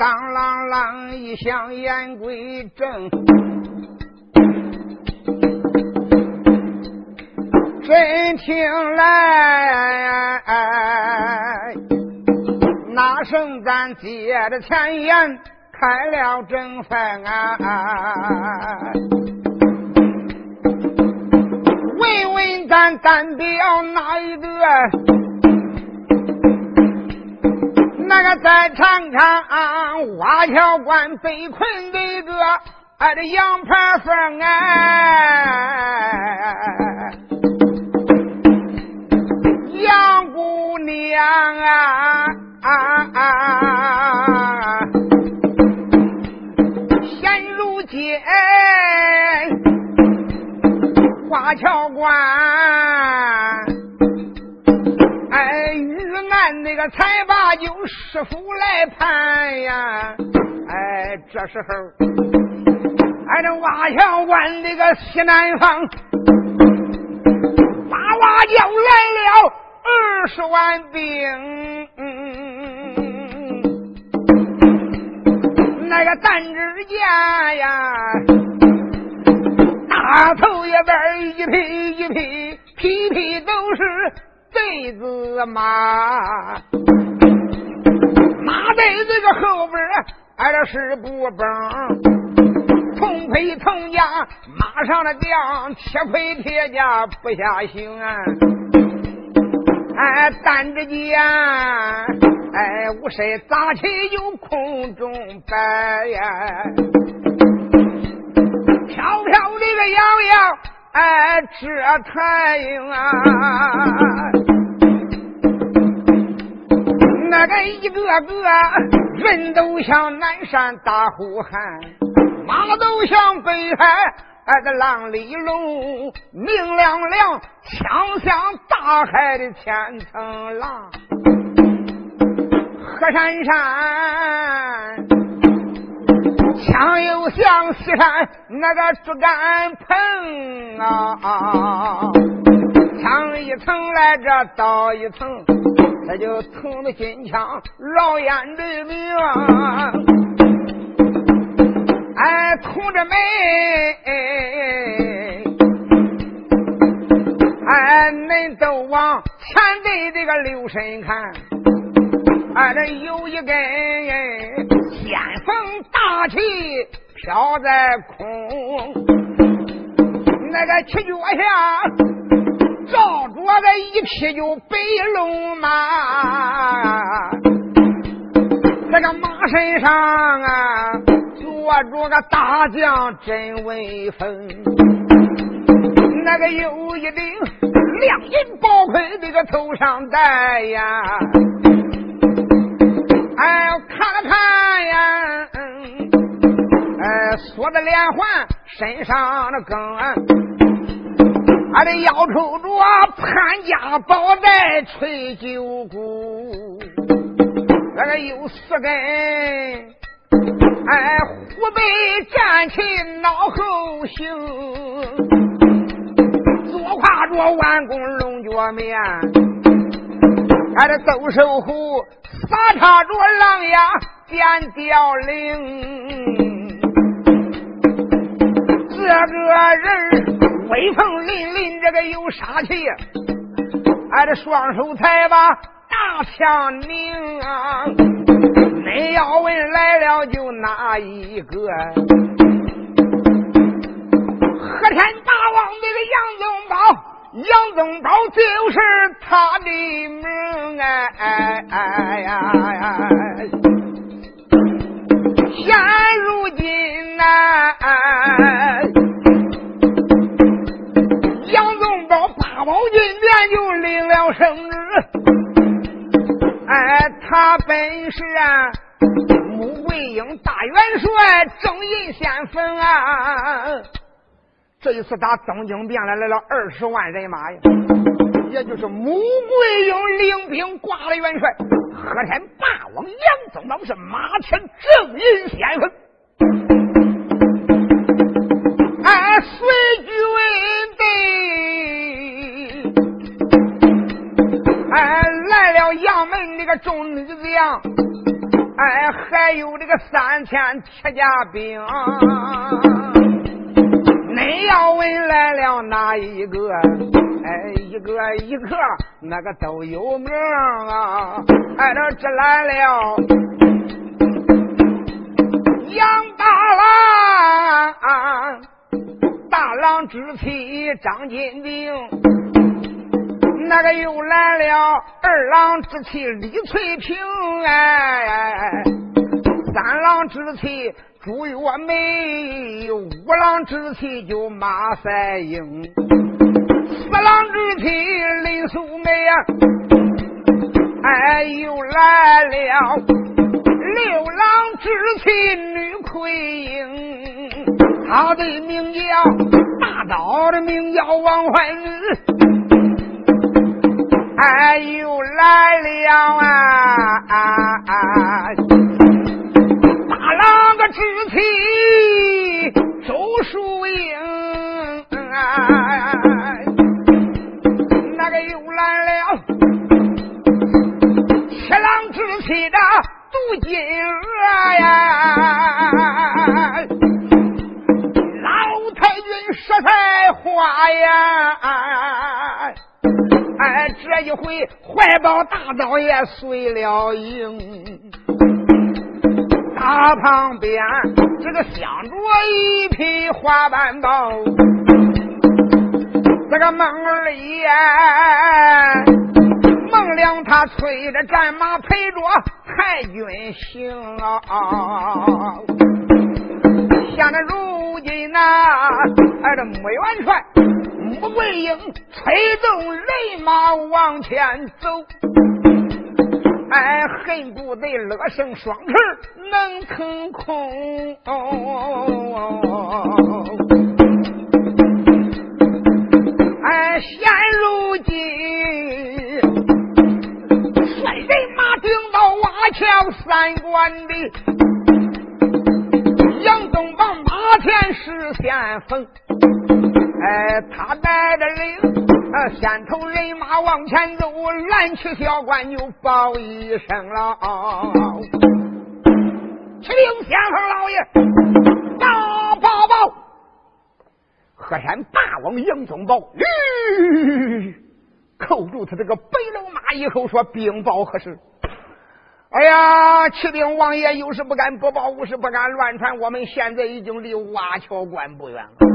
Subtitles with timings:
[0.00, 3.10] 当啷啷一响，言归正。
[7.82, 8.56] 真听
[8.96, 10.42] 来，
[12.94, 15.38] 那声咱接着前言
[15.70, 17.58] 开了正分啊！
[21.98, 23.46] 问问咱单表
[23.82, 24.48] 哪一个？
[28.22, 29.44] 个在长长
[30.18, 32.32] 挖桥关被困的个，
[32.98, 34.50] 俺的杨盘凤哎。
[39.82, 41.24] 杨姑娘
[41.58, 42.26] 啊
[42.62, 42.70] 啊
[43.14, 43.20] 啊，
[47.20, 48.20] 现如今
[51.28, 52.12] 华侨关，
[56.62, 60.14] 那个财把就师傅来判呀，
[60.68, 61.74] 哎，这时候，
[63.28, 65.86] 俺这瓦墙关那个西南方，
[67.88, 69.52] 八瓦将来了。
[69.82, 71.00] 二十万兵，
[75.88, 76.98] 那个单支箭
[77.56, 77.94] 呀，
[79.88, 80.94] 大头一边
[81.38, 84.12] 一匹一匹，匹匹都是
[84.52, 85.60] 贼子马，
[88.44, 89.78] 马在这个后边，
[90.36, 91.40] 挨着是不崩，
[92.96, 94.02] 铜盔铜甲，
[94.58, 98.16] 马上的将，铁盔铁甲不下行啊。
[99.96, 105.12] 哎，单着剑，哎，五身砸起就空中
[105.48, 106.20] 摆呀，
[108.88, 110.58] 飘飘的个摇摇，
[110.92, 111.68] 哎，这
[112.12, 113.00] 太阳啊，
[117.30, 118.42] 那个一个个
[119.16, 121.52] 人都像南山大呼喊，
[122.46, 123.86] 马都像北海。
[124.52, 130.90] 那个浪里龙，明亮亮，枪像大海的千层浪。
[132.82, 134.99] 河山山，
[136.54, 142.10] 枪又像西山那个竹竿棚啊。
[143.00, 145.44] 枪一层来着刀一层，
[146.06, 147.62] 他就捅的金枪，
[147.96, 148.94] 老烟的命。
[152.16, 153.10] 哎，同志们，
[157.66, 161.32] 哎，恁都往前队这个留神看，
[162.54, 163.54] 俺，这有一根
[164.90, 165.54] 仙风
[165.92, 166.36] 大旗
[167.16, 168.24] 飘在空，
[170.50, 171.38] 那个七脚下
[172.92, 174.76] 照着个一匹就白
[175.14, 175.68] 龙马，
[178.88, 179.92] 那个马身上
[180.42, 180.92] 啊。
[181.36, 184.48] 坐着个大将真威风，
[186.24, 187.22] 那个有一顶
[188.00, 191.02] 亮银宝盔，那个头上戴呀，
[197.70, 199.78] 的连环，身上的梗，
[201.74, 202.68] 俺的腰抽着
[203.16, 206.78] 潘家宝带吹九股，
[207.96, 208.90] 那个有四根。
[210.92, 211.80] 哎，虎背
[212.30, 212.80] 站起
[213.20, 214.16] 脑后行，
[216.66, 218.98] 左挎着弯弓龙角面，
[220.76, 222.04] 俺的斗兽虎
[222.48, 223.08] 撒叉着
[223.38, 223.78] 狼牙
[224.26, 224.38] 尖
[224.74, 226.49] 雕翎，
[229.10, 229.90] 这个人
[230.68, 232.86] 威风凛凛，这个有杀气，
[234.12, 237.86] 俺的双手才把大枪拧啊。
[237.88, 241.56] 你要问来了就哪一个？
[244.60, 246.76] 和天大王那个杨宗保，
[247.34, 248.38] 杨宗保就
[248.70, 248.78] 是
[249.20, 250.84] 他的名哎
[251.18, 252.30] 哎哎呀！
[255.52, 255.76] 现
[256.24, 257.22] 如今呐，
[257.80, 258.79] 杨
[262.70, 264.76] 宝金殿就领了圣旨。
[266.68, 268.70] 哎，他本是啊，
[269.56, 273.82] 穆桂英大元帅，正印先锋啊。
[274.80, 277.58] 这一次打东京变来来了二十万人马呀，
[278.52, 281.52] 也就是穆桂英领兵挂了元帅，
[281.92, 285.90] 和田霸王杨宗保是马前正印先锋。
[289.02, 289.58] 哎，随
[290.04, 290.14] 军
[290.96, 291.04] 的，
[296.70, 297.80] 个众女子呀，
[298.76, 301.80] 哎，还有这个三千铁甲兵。
[304.28, 306.70] 你要问来了哪一个？
[307.42, 308.76] 哎，一个一个
[309.20, 311.42] 那个都有名啊！
[311.76, 312.72] 哎，这这来了
[315.88, 316.06] 杨
[316.38, 316.44] 大
[318.00, 318.62] 郎，
[319.50, 321.92] 大郎之妻张金兵，
[323.68, 327.16] 那个又来了二郎之妻李翠萍，
[327.64, 328.82] 哎，
[329.74, 330.92] 三郎之妻。
[331.22, 331.54] 朱月
[331.86, 337.84] 梅，五郎之妻就马赛英，四郎之妻
[338.42, 339.34] 林素梅呀，
[341.02, 344.42] 哎，又来了六郎
[344.78, 344.88] 之
[345.22, 346.32] 妻女奎
[346.64, 346.80] 英，
[348.08, 349.00] 他的名叫
[349.78, 351.86] 大刀的名叫王怀女，
[354.42, 356.42] 哎，又来了啊。
[360.08, 360.98] 大郎个知
[361.28, 361.36] 妻
[363.06, 363.12] 周
[363.44, 363.94] 淑英，
[368.16, 369.10] 那个又来了
[371.50, 372.78] 七郎之妻的
[373.30, 374.22] 杜金娥
[374.78, 374.82] 呀，
[378.42, 378.48] 老
[378.94, 379.86] 太君说才
[380.32, 381.04] 话呀，
[383.62, 387.58] 哎，这一回怀抱大刀也随了营。
[389.76, 390.82] 大旁边
[391.42, 392.10] 这个镶着
[392.48, 394.30] 一匹花斑豹，
[396.50, 396.88] 这个孟
[397.26, 399.04] 里呀，
[399.90, 402.20] 孟良他催着战马陪着
[402.66, 405.58] 太君行啊。
[407.14, 408.38] 现在如今呐，
[409.42, 410.42] 哎这穆元帅
[411.10, 411.76] 穆桂英
[412.12, 413.04] 催动人
[413.42, 414.88] 马往前走。
[416.70, 418.94] 哎，恨不得乐声双翅
[419.50, 420.70] 能腾空。
[426.64, 427.18] 哎，现
[427.58, 428.14] 如今
[431.02, 434.14] 率人马顶到瓦桥三关的
[436.44, 439.08] 杨宗保马前是先锋。
[440.22, 441.78] 哎，他带着领，
[442.32, 444.30] 呃，先头人马往前走，
[444.68, 447.38] 拦去小官就报一声了。
[449.80, 450.96] 启禀先锋老爷，
[451.98, 453.14] 大报报！
[454.54, 457.74] 河山大王杨宗保，吁，
[458.38, 459.22] 扣住他这个白
[459.54, 461.38] 龙马以后说：“禀报何事？”
[462.52, 466.18] 哎呀，启禀王爷，有事不敢不报，无事不敢乱传。
[466.18, 468.89] 我们现在已经离瓦桥关不远了。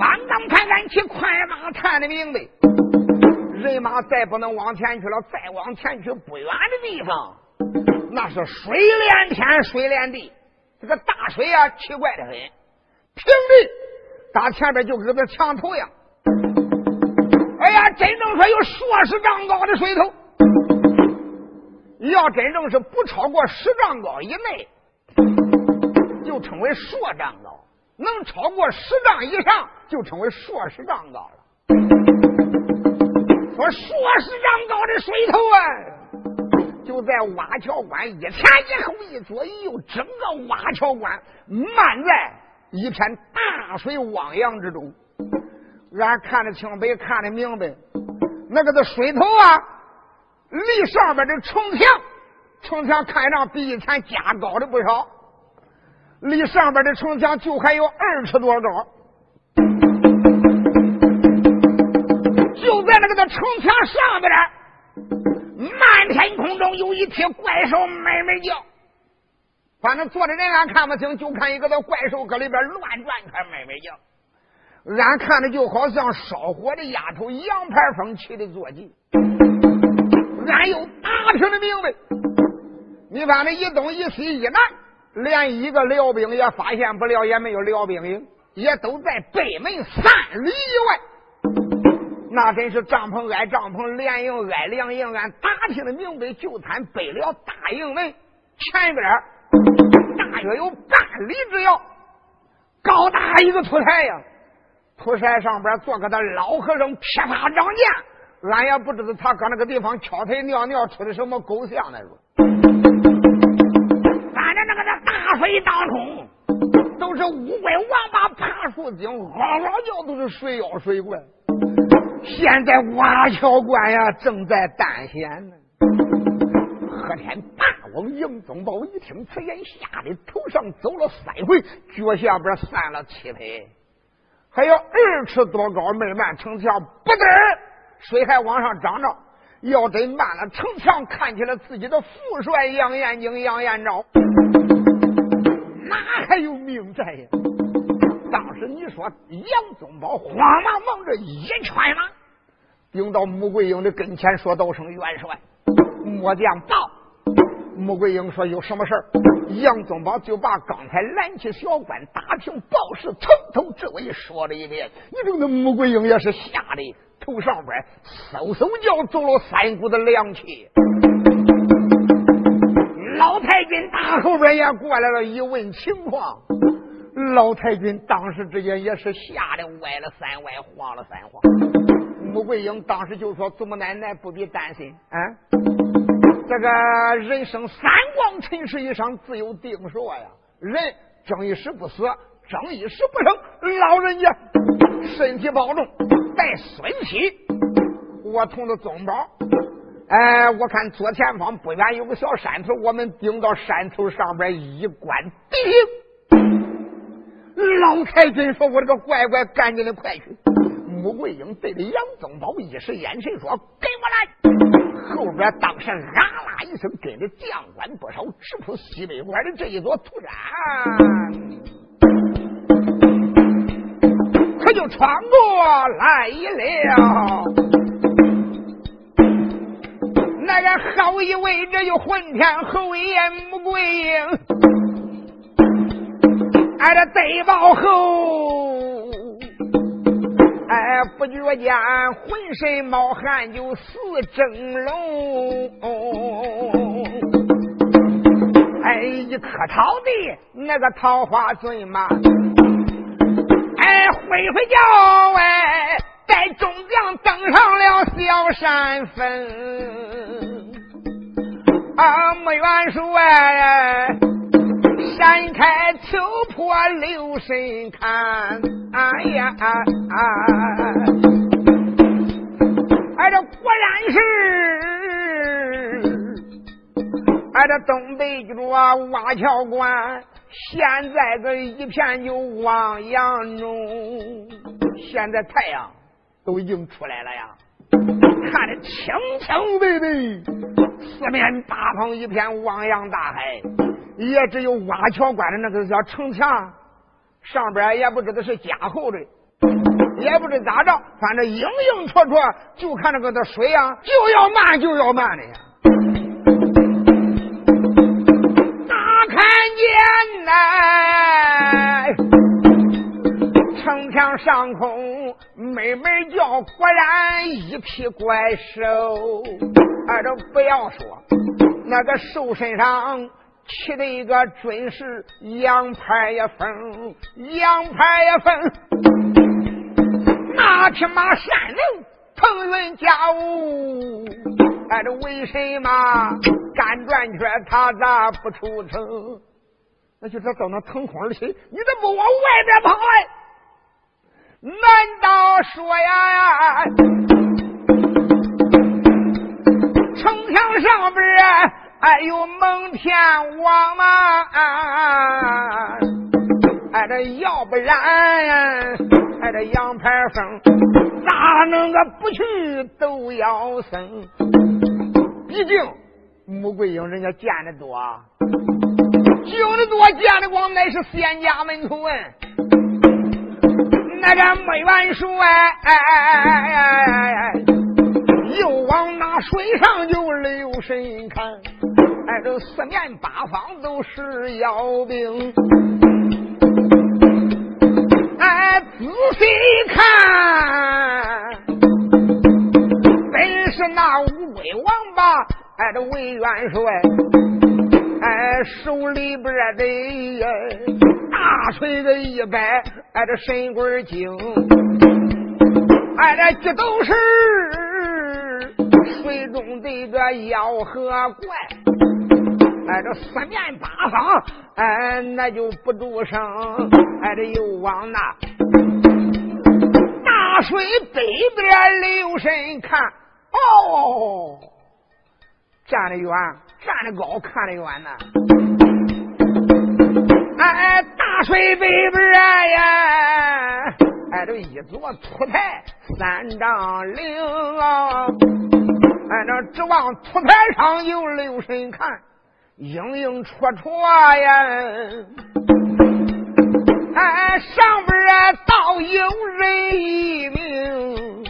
[0.00, 2.40] 刚刚才俺骑快马探的明白，
[3.52, 7.36] 人马再不能往前去了，再往前去不远的地方，
[8.10, 10.32] 那是水连天，水连地，
[10.80, 12.32] 这个大水啊，奇怪的很。
[12.32, 13.68] 平地
[14.32, 15.86] 打前边就跟个墙头一样。
[17.60, 20.10] 哎呀，真正说有数十丈高的水头，
[21.98, 24.66] 要真正是不超过十丈高以内，
[26.24, 27.60] 就称为数丈高。
[28.00, 31.36] 能超过十丈以上，就称为硕十丈高了。
[33.54, 33.78] 说硕
[34.20, 35.60] 十丈高的水头啊，
[36.86, 42.32] 就在瓦桥关一前一后一左一右，整个瓦桥关漫在
[42.70, 44.90] 一片大水汪洋之中。
[45.92, 47.74] 俺看得清白，看得明白，
[48.48, 49.58] 那个的水头啊，
[50.48, 52.00] 离上边的城墙，
[52.62, 55.06] 城墙看上比以前加高的不少。
[56.22, 58.86] 离上边的城墙就还有二尺多高，
[62.54, 64.30] 就在那个的城墙上边，
[65.78, 68.62] 漫天空中有一匹怪兽，咩咩叫。
[69.80, 73.98] 反正坐的人俺看不清，就看一个那怪兽搁里边乱转，开咩咩叫。
[74.94, 78.92] 俺看的就好像烧火的丫头，杨排风骑的坐骑。
[80.46, 81.94] 俺又打听的明白，
[83.10, 84.54] 你把那一东一西一南。
[85.14, 91.00] 连一个辽兵也发现不了，也没有辽兵营，也都在北门三里以外。
[92.32, 95.12] 那真是帐篷挨帐篷，连营挨连营。
[95.12, 99.04] 俺打听的明白，就参北了大营门前边，
[100.16, 101.82] 大约有半里之遥，
[102.82, 104.20] 高大一个土台呀。
[104.96, 108.50] 土台上边坐个那老和尚，披发长剑。
[108.52, 112.89] 俺也不知道他搁那个地方敲腿尿尿出的什么狗相来着。
[114.76, 116.28] 那个大水当中，
[116.98, 121.18] 都是乌龟、王八爬树精，嗷嗷叫都是水妖水怪。
[122.22, 125.56] 现在瓦桥关呀，正在担险呢。
[126.88, 131.60] 何天大翁杨宗保一听此言，吓得头上走了三回，
[131.96, 133.40] 脚下边散了七拍，
[134.50, 137.24] 还有二尺多高，慢慢城墙不得
[137.98, 139.16] 水还往上涨着。
[139.62, 142.08] 要真慢了，城墙看起来自己的副
[142.42, 144.02] 帅杨延景、杨延昭，
[145.90, 147.26] 哪还有命在呀？
[148.30, 152.02] 当时你说杨宗保慌忙忙着一圈马，
[152.92, 155.40] 顶到穆桂英的跟前，说道声元帅，
[156.04, 156.76] 末将报。
[157.76, 158.92] 穆桂英说有什么事
[159.62, 164.88] 杨宗保就把刚才拦起小官打听报事，从头至尾说了一遍。
[165.10, 166.94] 你说那穆桂英也是吓得。
[167.18, 167.84] 头上边
[168.32, 170.68] 嗖嗖叫走了三股的凉气，
[174.22, 176.38] 后边也过来了，一问情况，
[177.34, 181.42] 老太君当时之间也是吓得歪了三歪，晃了三晃。
[182.32, 185.18] 穆桂英当时就说：“祖母奶奶不必担心，啊，
[186.48, 190.26] 这个人生三光尘世一生自有定数呀，
[190.60, 190.74] 人
[191.24, 192.04] 争一时不死，
[192.48, 193.36] 争一时不生，
[193.78, 194.36] 老人家
[195.16, 195.86] 身体保重。”
[196.36, 197.36] 带孙妻，
[198.24, 199.28] 我同着宗宝。
[200.10, 205.16] 哎，我看左前方不远有个小山头，我们顶到山头上边一观
[205.48, 205.76] 敌营。
[207.80, 210.36] 老太君说：“我这个乖乖，赶紧的快去。”
[210.90, 220.28] 穆桂英对着杨宗保一使眼神说：“给我来！”后边当时啊啦一声，跟着将官不少，直扑西北关的这一座土山。
[224.58, 227.44] 可就穿过来了，
[230.96, 233.16] 好一位，这就混天侯爷
[233.50, 234.14] 穆桂英，
[236.78, 239.10] 俺这贼报后，
[240.68, 241.74] 哎，不觉间
[242.12, 243.90] 浑身冒汗，就似
[244.32, 245.70] 蒸笼。
[248.84, 252.08] 哎，一颗桃的那个桃花醉嘛。
[253.78, 254.76] 哎，回回叫
[255.36, 260.09] 哎，带众将登上了小山峰。
[262.00, 263.02] 啊，穆元帅
[263.60, 264.16] 哎，
[265.18, 266.18] 山开秋
[266.54, 268.58] 坡留神看。
[268.94, 269.54] 哎呀，
[273.18, 274.18] 哎，这果然是，
[277.52, 280.22] 哎，这东北这啊，瓦桥关。
[280.70, 280.80] 现
[281.12, 283.76] 在个一片就汪洋中，
[284.96, 285.90] 现在太阳
[286.46, 287.50] 都已经出来了呀，
[288.40, 290.06] 看的清清白白，
[291.04, 293.60] 四面八方一片汪洋大海，
[294.16, 296.72] 也只有瓦桥关的那个叫城墙
[297.42, 299.18] 上边也不知道是加厚的，
[300.18, 305.52] 也不知咋着，反正影影绰绰，就看那个的水啊，就要慢就要慢的呀。
[309.76, 310.50] 见呐，
[314.10, 319.42] 墙上空妹妹叫，果然一批怪兽。
[320.08, 321.22] 哎，这不要说，
[321.84, 323.28] 那个兽身上
[323.66, 328.72] 骑的一个准是羊排呀风，羊排呀风，
[330.54, 334.24] 那匹马善能腾云驾雾。
[334.88, 335.90] 哎，这为什么
[336.74, 339.40] 干转圈他咋不出城？
[340.20, 342.24] 那就是到那腾空而起，你怎么往外
[342.66, 343.39] 边跑来？
[344.62, 344.74] 难
[345.22, 346.84] 道说呀，
[350.14, 351.24] 城墙上边
[352.00, 353.16] 哎有蒙天
[353.58, 354.04] 王吗？
[356.92, 357.96] 哎，这要不然，
[359.40, 360.60] 哎，这杨排风
[361.26, 364.28] 咋能个不去都要生？
[365.48, 365.82] 毕竟
[366.44, 367.98] 穆桂英人家见的多。
[369.46, 372.12] 有的多见的广，乃是仙家门徒啊！
[374.20, 375.26] 那个穆元帅
[375.82, 377.52] 哎
[378.60, 381.46] 又往那水上就留神看，
[382.28, 385.54] 哎，这四面八方都是妖兵，
[388.38, 389.04] 哎，仔
[389.38, 390.02] 细一看，
[393.32, 395.22] 本是那乌龟王八，
[395.78, 396.80] 哎，这魏元帅。
[398.22, 399.44] 哎，手里边
[399.76, 399.84] 的
[401.30, 404.28] 大锤子一摆，哎，这神棍精，
[406.18, 407.12] 哎，这都是
[409.22, 411.56] 水中的个妖和怪，
[412.88, 416.38] 哎，这四面八方，哎，那就不住声，
[417.22, 418.18] 哎，这又往那
[420.24, 420.84] 大水
[421.14, 421.22] 北
[421.56, 423.00] 边留神看，
[423.50, 424.60] 哦，
[425.86, 426.30] 站得远。
[426.84, 428.10] 站得高，看得远呐。
[430.58, 433.84] 哎，大水北边呀，
[434.32, 435.82] 哎，这一座土台
[436.18, 442.20] 三丈岭啊，哎，这指望土台上有留神看，
[442.76, 444.64] 影影绰绰呀。
[447.14, 449.22] 哎，上边啊倒有
[449.58, 451.44] 人一名，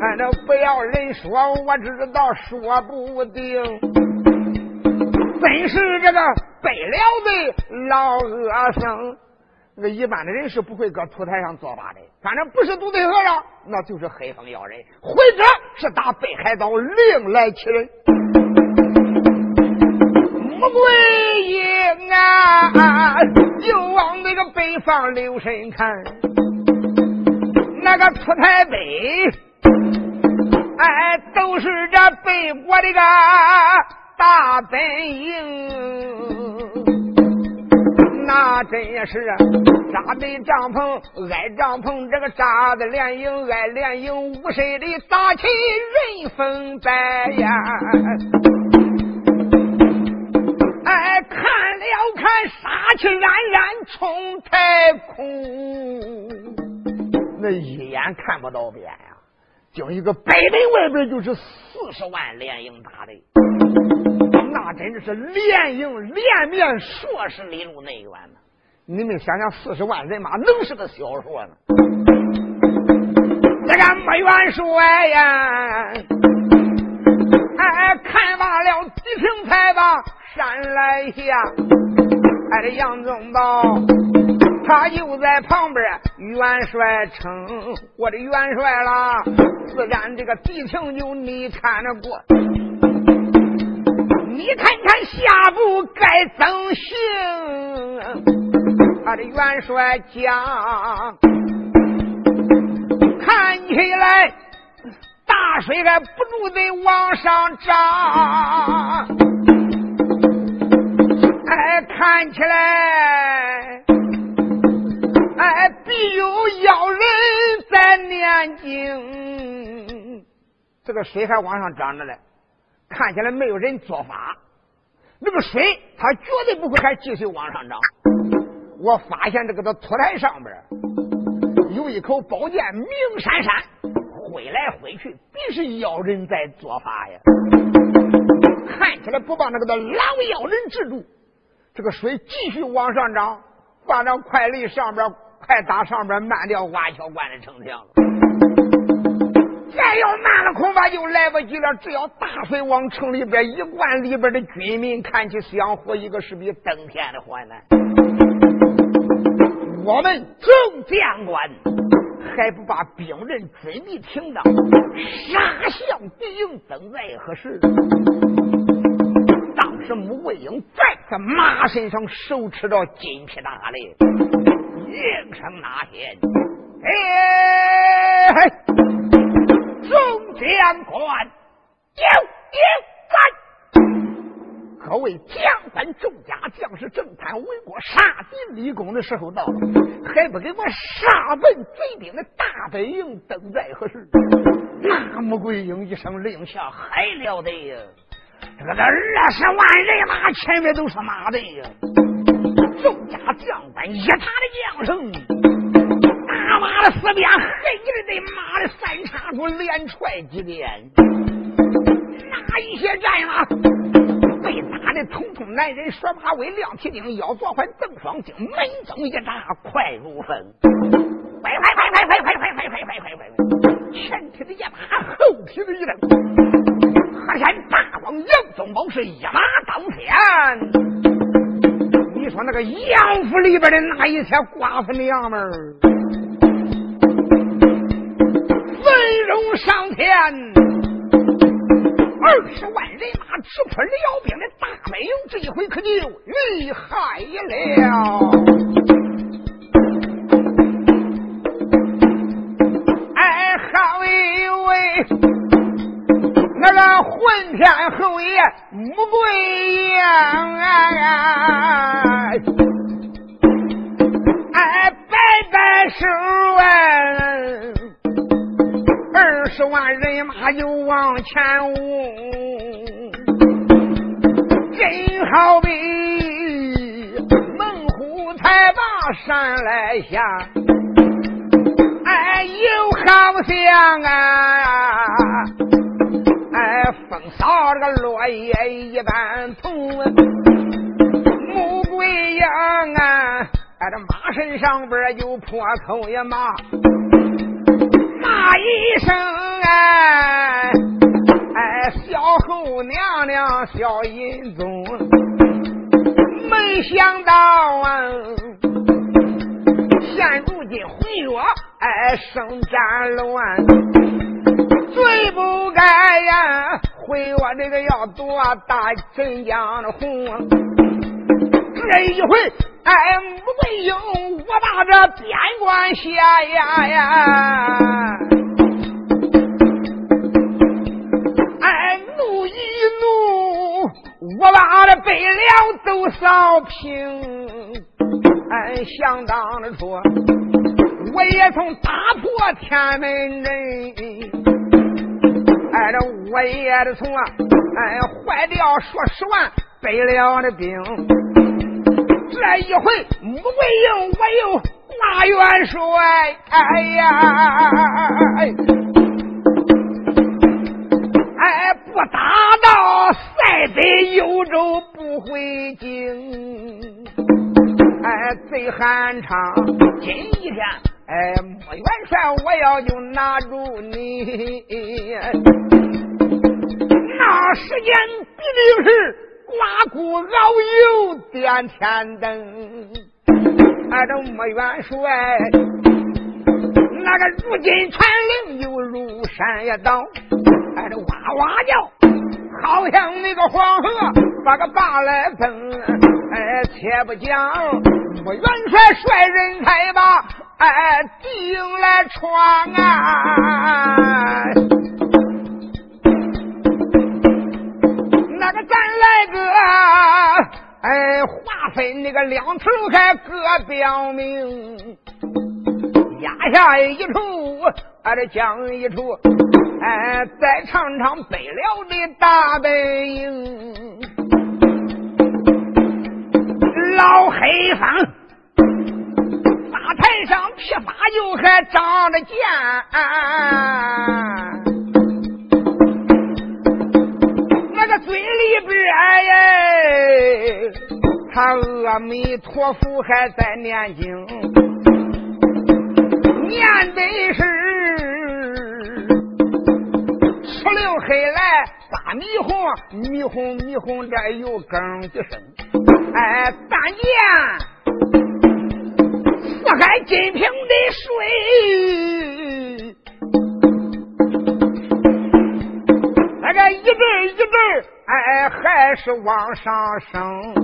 [0.00, 3.62] 哎，这不要人说，我知道说不定，
[5.46, 6.20] 真是这个
[6.60, 7.30] 背了的
[7.88, 9.16] 老恶僧。
[9.78, 15.44] 那一般的人是不会搁土台上作法的，反正不是独对和尚，那就是黑风妖人，或者
[15.76, 17.88] 是打北海道另来其人。
[20.58, 23.22] 穆桂英啊，
[23.60, 25.86] 就往那个北方留神看，
[27.82, 29.30] 那个出台北，
[30.78, 33.00] 哎，都是这北国的个
[34.18, 35.30] 大本营，
[38.26, 39.26] 那真是
[39.92, 46.90] 扎的帐篷挨帐篷，这个扎的连营挨连营，无声的打起人风灾
[47.36, 47.48] 呀。
[50.84, 51.38] 哎，看
[51.78, 51.84] 了
[52.16, 55.24] 看，杀气冉冉冲太空，
[57.42, 59.16] 那一眼看不到边呀！
[59.74, 63.12] 就一个北门外边就是四十万连营打的，
[64.52, 68.38] 那真的是连营连绵数十里路那远呢。
[68.86, 71.48] 你们想想，四十万人马能是个小数呢？
[73.66, 75.92] 这个没元帅呀！
[77.58, 79.96] 哎，看罢了敌情，才把
[80.34, 81.22] 山来下。
[82.52, 83.62] 哎，这杨宗保
[84.64, 85.84] 他就在旁边，
[86.38, 89.22] 元帅称我的元帅啦。
[89.66, 92.22] 自然这个敌情就你看得过，
[94.46, 96.94] 你看看下步该怎行？
[99.04, 101.18] 他的元帅讲，
[103.18, 104.32] 看起来。
[105.26, 107.74] 大水还不住的往上涨，
[111.48, 113.82] 哎，看起来，
[115.38, 117.00] 哎，必有妖人
[117.68, 120.24] 在念经。
[120.84, 122.16] 这个水还往上涨着嘞，
[122.88, 124.36] 看起来没有人做法。
[125.20, 127.78] 那个水，它绝对不会还继续往上涨。
[128.78, 130.54] 我发现这个的土台上边
[131.74, 132.86] 有一口宝剑，明
[133.18, 133.52] 闪闪。
[134.28, 137.18] 挥来挥去，必是妖人在做法呀！
[138.68, 139.82] 看起来不把那个的老
[140.30, 141.04] 妖人制住，
[141.74, 143.40] 这个水继续往上涨，
[143.86, 148.05] 把那快离上边，快打上边，慢掉挖桥关的城墙了。
[149.76, 151.74] 再要慢了，恐怕就来不及了。
[151.80, 157.62] 只要大水往城里边一灌，里边的军民看起香火，一个是比登天的还难。
[159.84, 161.50] 我们众将官。
[162.36, 167.58] 还不把兵刃准备停当，杀向敌营，等在何时？
[169.56, 173.96] 当时穆桂英在这马身上手持着金皮大雷，
[174.86, 175.88] 应声呐喊
[178.34, 178.34] ：“哎，
[179.88, 181.26] 众将官，
[181.96, 182.02] 有
[182.52, 182.60] 有
[183.08, 183.14] 在！”
[184.88, 185.36] 各位将
[185.72, 189.52] 官众家将士，正谈为国杀敌立功的时候到了，
[190.14, 194.08] 还不给我杀奔贼兵的大本营，等待何时？
[194.82, 197.76] 那穆桂英一声令下，嗨了的呀！
[198.58, 201.64] 这个这二十万人马前面都是马的呀！
[202.82, 204.46] 众家将官一塔的
[204.76, 205.12] 将声，
[206.56, 210.66] 大马的四边，黑着的马的三叉出连踹几遍，
[212.30, 213.44] 哪一些战马？
[214.42, 218.48] 被打的统统男人，说马威亮蹄钉，腰坐环蹬双睛，门
[218.86, 220.34] 中一扎快如风，
[221.42, 223.28] 快快快快快快快快快快快快！
[223.92, 225.94] 前蹄子一马，后蹄子一蹬，
[227.20, 230.06] 河山大王杨宗保是一马当先。
[232.14, 235.76] 你说那个杨府里边的那一些寡妇娘们儿，
[239.56, 240.06] 上天。
[242.28, 243.90] 二十万人马直扑辽
[244.24, 247.86] 兵的大本营，这一回可就厉害了！
[253.14, 254.08] 哎，好一
[254.66, 254.68] 位
[256.60, 257.12] 那个混
[257.56, 258.26] 天侯爷
[258.72, 259.14] 穆桂
[259.72, 260.72] 英啊，
[264.52, 265.16] 哎，摆
[265.52, 265.56] 摆
[265.90, 266.04] 手
[266.58, 266.64] 啊！
[269.56, 271.76] 十万人马就往前舞，
[274.76, 275.70] 真好比
[277.56, 278.82] 猛虎才把
[279.24, 280.22] 山来下，
[282.04, 282.60] 哎，又
[283.00, 283.06] 好
[283.44, 284.10] 像啊，
[286.52, 287.46] 哎，风扫
[287.80, 289.88] 这个落叶一般痛，
[291.48, 293.40] 穆桂英啊，
[293.78, 296.54] 哎，这马身上边就破口呀骂，
[298.26, 299.14] 骂一声
[299.62, 300.72] 哎。
[301.54, 304.84] 哎，小后娘娘小银宗，
[306.50, 307.32] 没想到
[307.82, 308.00] 啊，
[310.00, 311.40] 现如今回我
[311.78, 313.66] 哎生战乱，
[314.92, 320.65] 最不该呀，回我这个要夺大镇江的红。
[321.90, 322.28] 这一回
[322.84, 322.92] 哎，
[323.62, 324.90] 没有我把这
[325.22, 325.28] 边
[325.60, 326.02] 关下
[326.44, 328.18] 呀呀。
[331.60, 332.52] 哎，怒一
[333.00, 333.04] 怒
[334.40, 335.34] 我把这北辽
[335.84, 337.20] 都扫平，
[338.50, 339.36] 哎，相当
[339.78, 340.00] 初
[341.12, 343.52] 我也曾打破天门阵，
[345.72, 345.98] 哎，这
[346.32, 347.22] 我也得从啊，
[347.78, 349.50] 哎，坏掉数十万
[349.82, 350.68] 北辽的兵。
[352.38, 352.84] 这一回
[353.22, 353.50] 穆桂
[353.82, 355.78] 英我又挂元帅，
[356.50, 357.00] 哎呀！
[361.38, 362.20] 哎，不打
[362.62, 362.68] 到
[363.12, 363.80] 塞北
[364.14, 367.06] 幽州不回京，
[368.04, 369.30] 哎，贼韩昌
[370.02, 370.58] 今一天，
[371.06, 375.16] 哎，穆元帅，我要就拿住你。
[377.18, 377.94] 那时间
[378.36, 379.16] 必定是
[379.46, 379.54] 刮
[379.92, 380.22] 骨熬
[380.82, 382.28] 油点天灯，
[383.90, 384.96] 俺，这穆元帅，
[387.04, 388.08] 那个如今传
[388.46, 390.02] 令又如山也倒。
[390.76, 391.04] 哎，这哇
[391.38, 391.90] 哇叫，
[392.62, 393.88] 好像那个黄河
[394.44, 395.72] 把个坝来奔。
[396.32, 397.52] 哎，且不讲，
[398.24, 400.02] 我元帅率人才把
[400.58, 404.50] 哎敌营来闯啊！
[409.36, 409.50] 个
[410.82, 413.32] 哎划分那个两头还各
[413.66, 414.96] 标明，
[416.20, 417.62] 压下一处，
[418.02, 419.18] 俺这将一处。
[419.82, 422.70] 哎，再尝尝北辽的大本
[423.14, 424.00] 营，
[426.96, 427.88] 老黑方
[429.70, 432.36] 大台上披发又还长着剑，
[438.06, 438.24] 嘴里
[438.68, 439.10] 边哎，
[441.34, 441.58] 他
[441.90, 444.04] 阿弥陀佛还在念经，
[446.46, 446.64] 念
[446.94, 447.00] 的
[447.34, 447.42] 是。
[450.44, 451.40] 出溜黑来
[451.90, 452.48] 把迷红，
[453.10, 455.42] 迷红迷红这有更的声。
[456.14, 457.02] 哎，但见
[459.42, 459.44] 四
[459.80, 461.04] 海金瓶的水，
[466.40, 467.46] 那个一阵一阵，
[468.06, 470.54] 哎哎，还是往上升。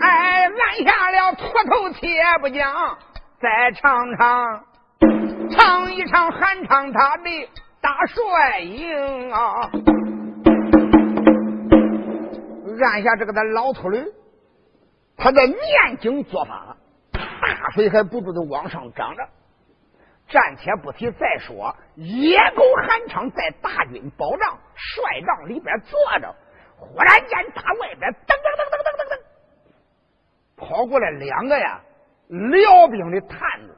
[0.00, 2.08] 哎，按下了秃头且
[2.40, 2.96] 不讲，
[3.40, 4.64] 再尝尝。
[5.50, 7.48] 唱一唱，喊唱他的
[7.80, 9.70] 大帅营啊！
[12.80, 14.04] 按下这个的老秃驴，
[15.16, 15.58] 他在念
[16.00, 16.76] 经做法，
[17.12, 17.20] 大
[17.74, 19.28] 水还不住的往上涨着。
[20.28, 26.34] 暂且不提，再说野狗韩昌在大军保障帅帐里边坐着，
[26.76, 29.18] 忽然间打外边噔噔噔噔噔噔噔，
[30.56, 31.80] 跑过来两个呀
[32.28, 33.76] 辽兵的探子。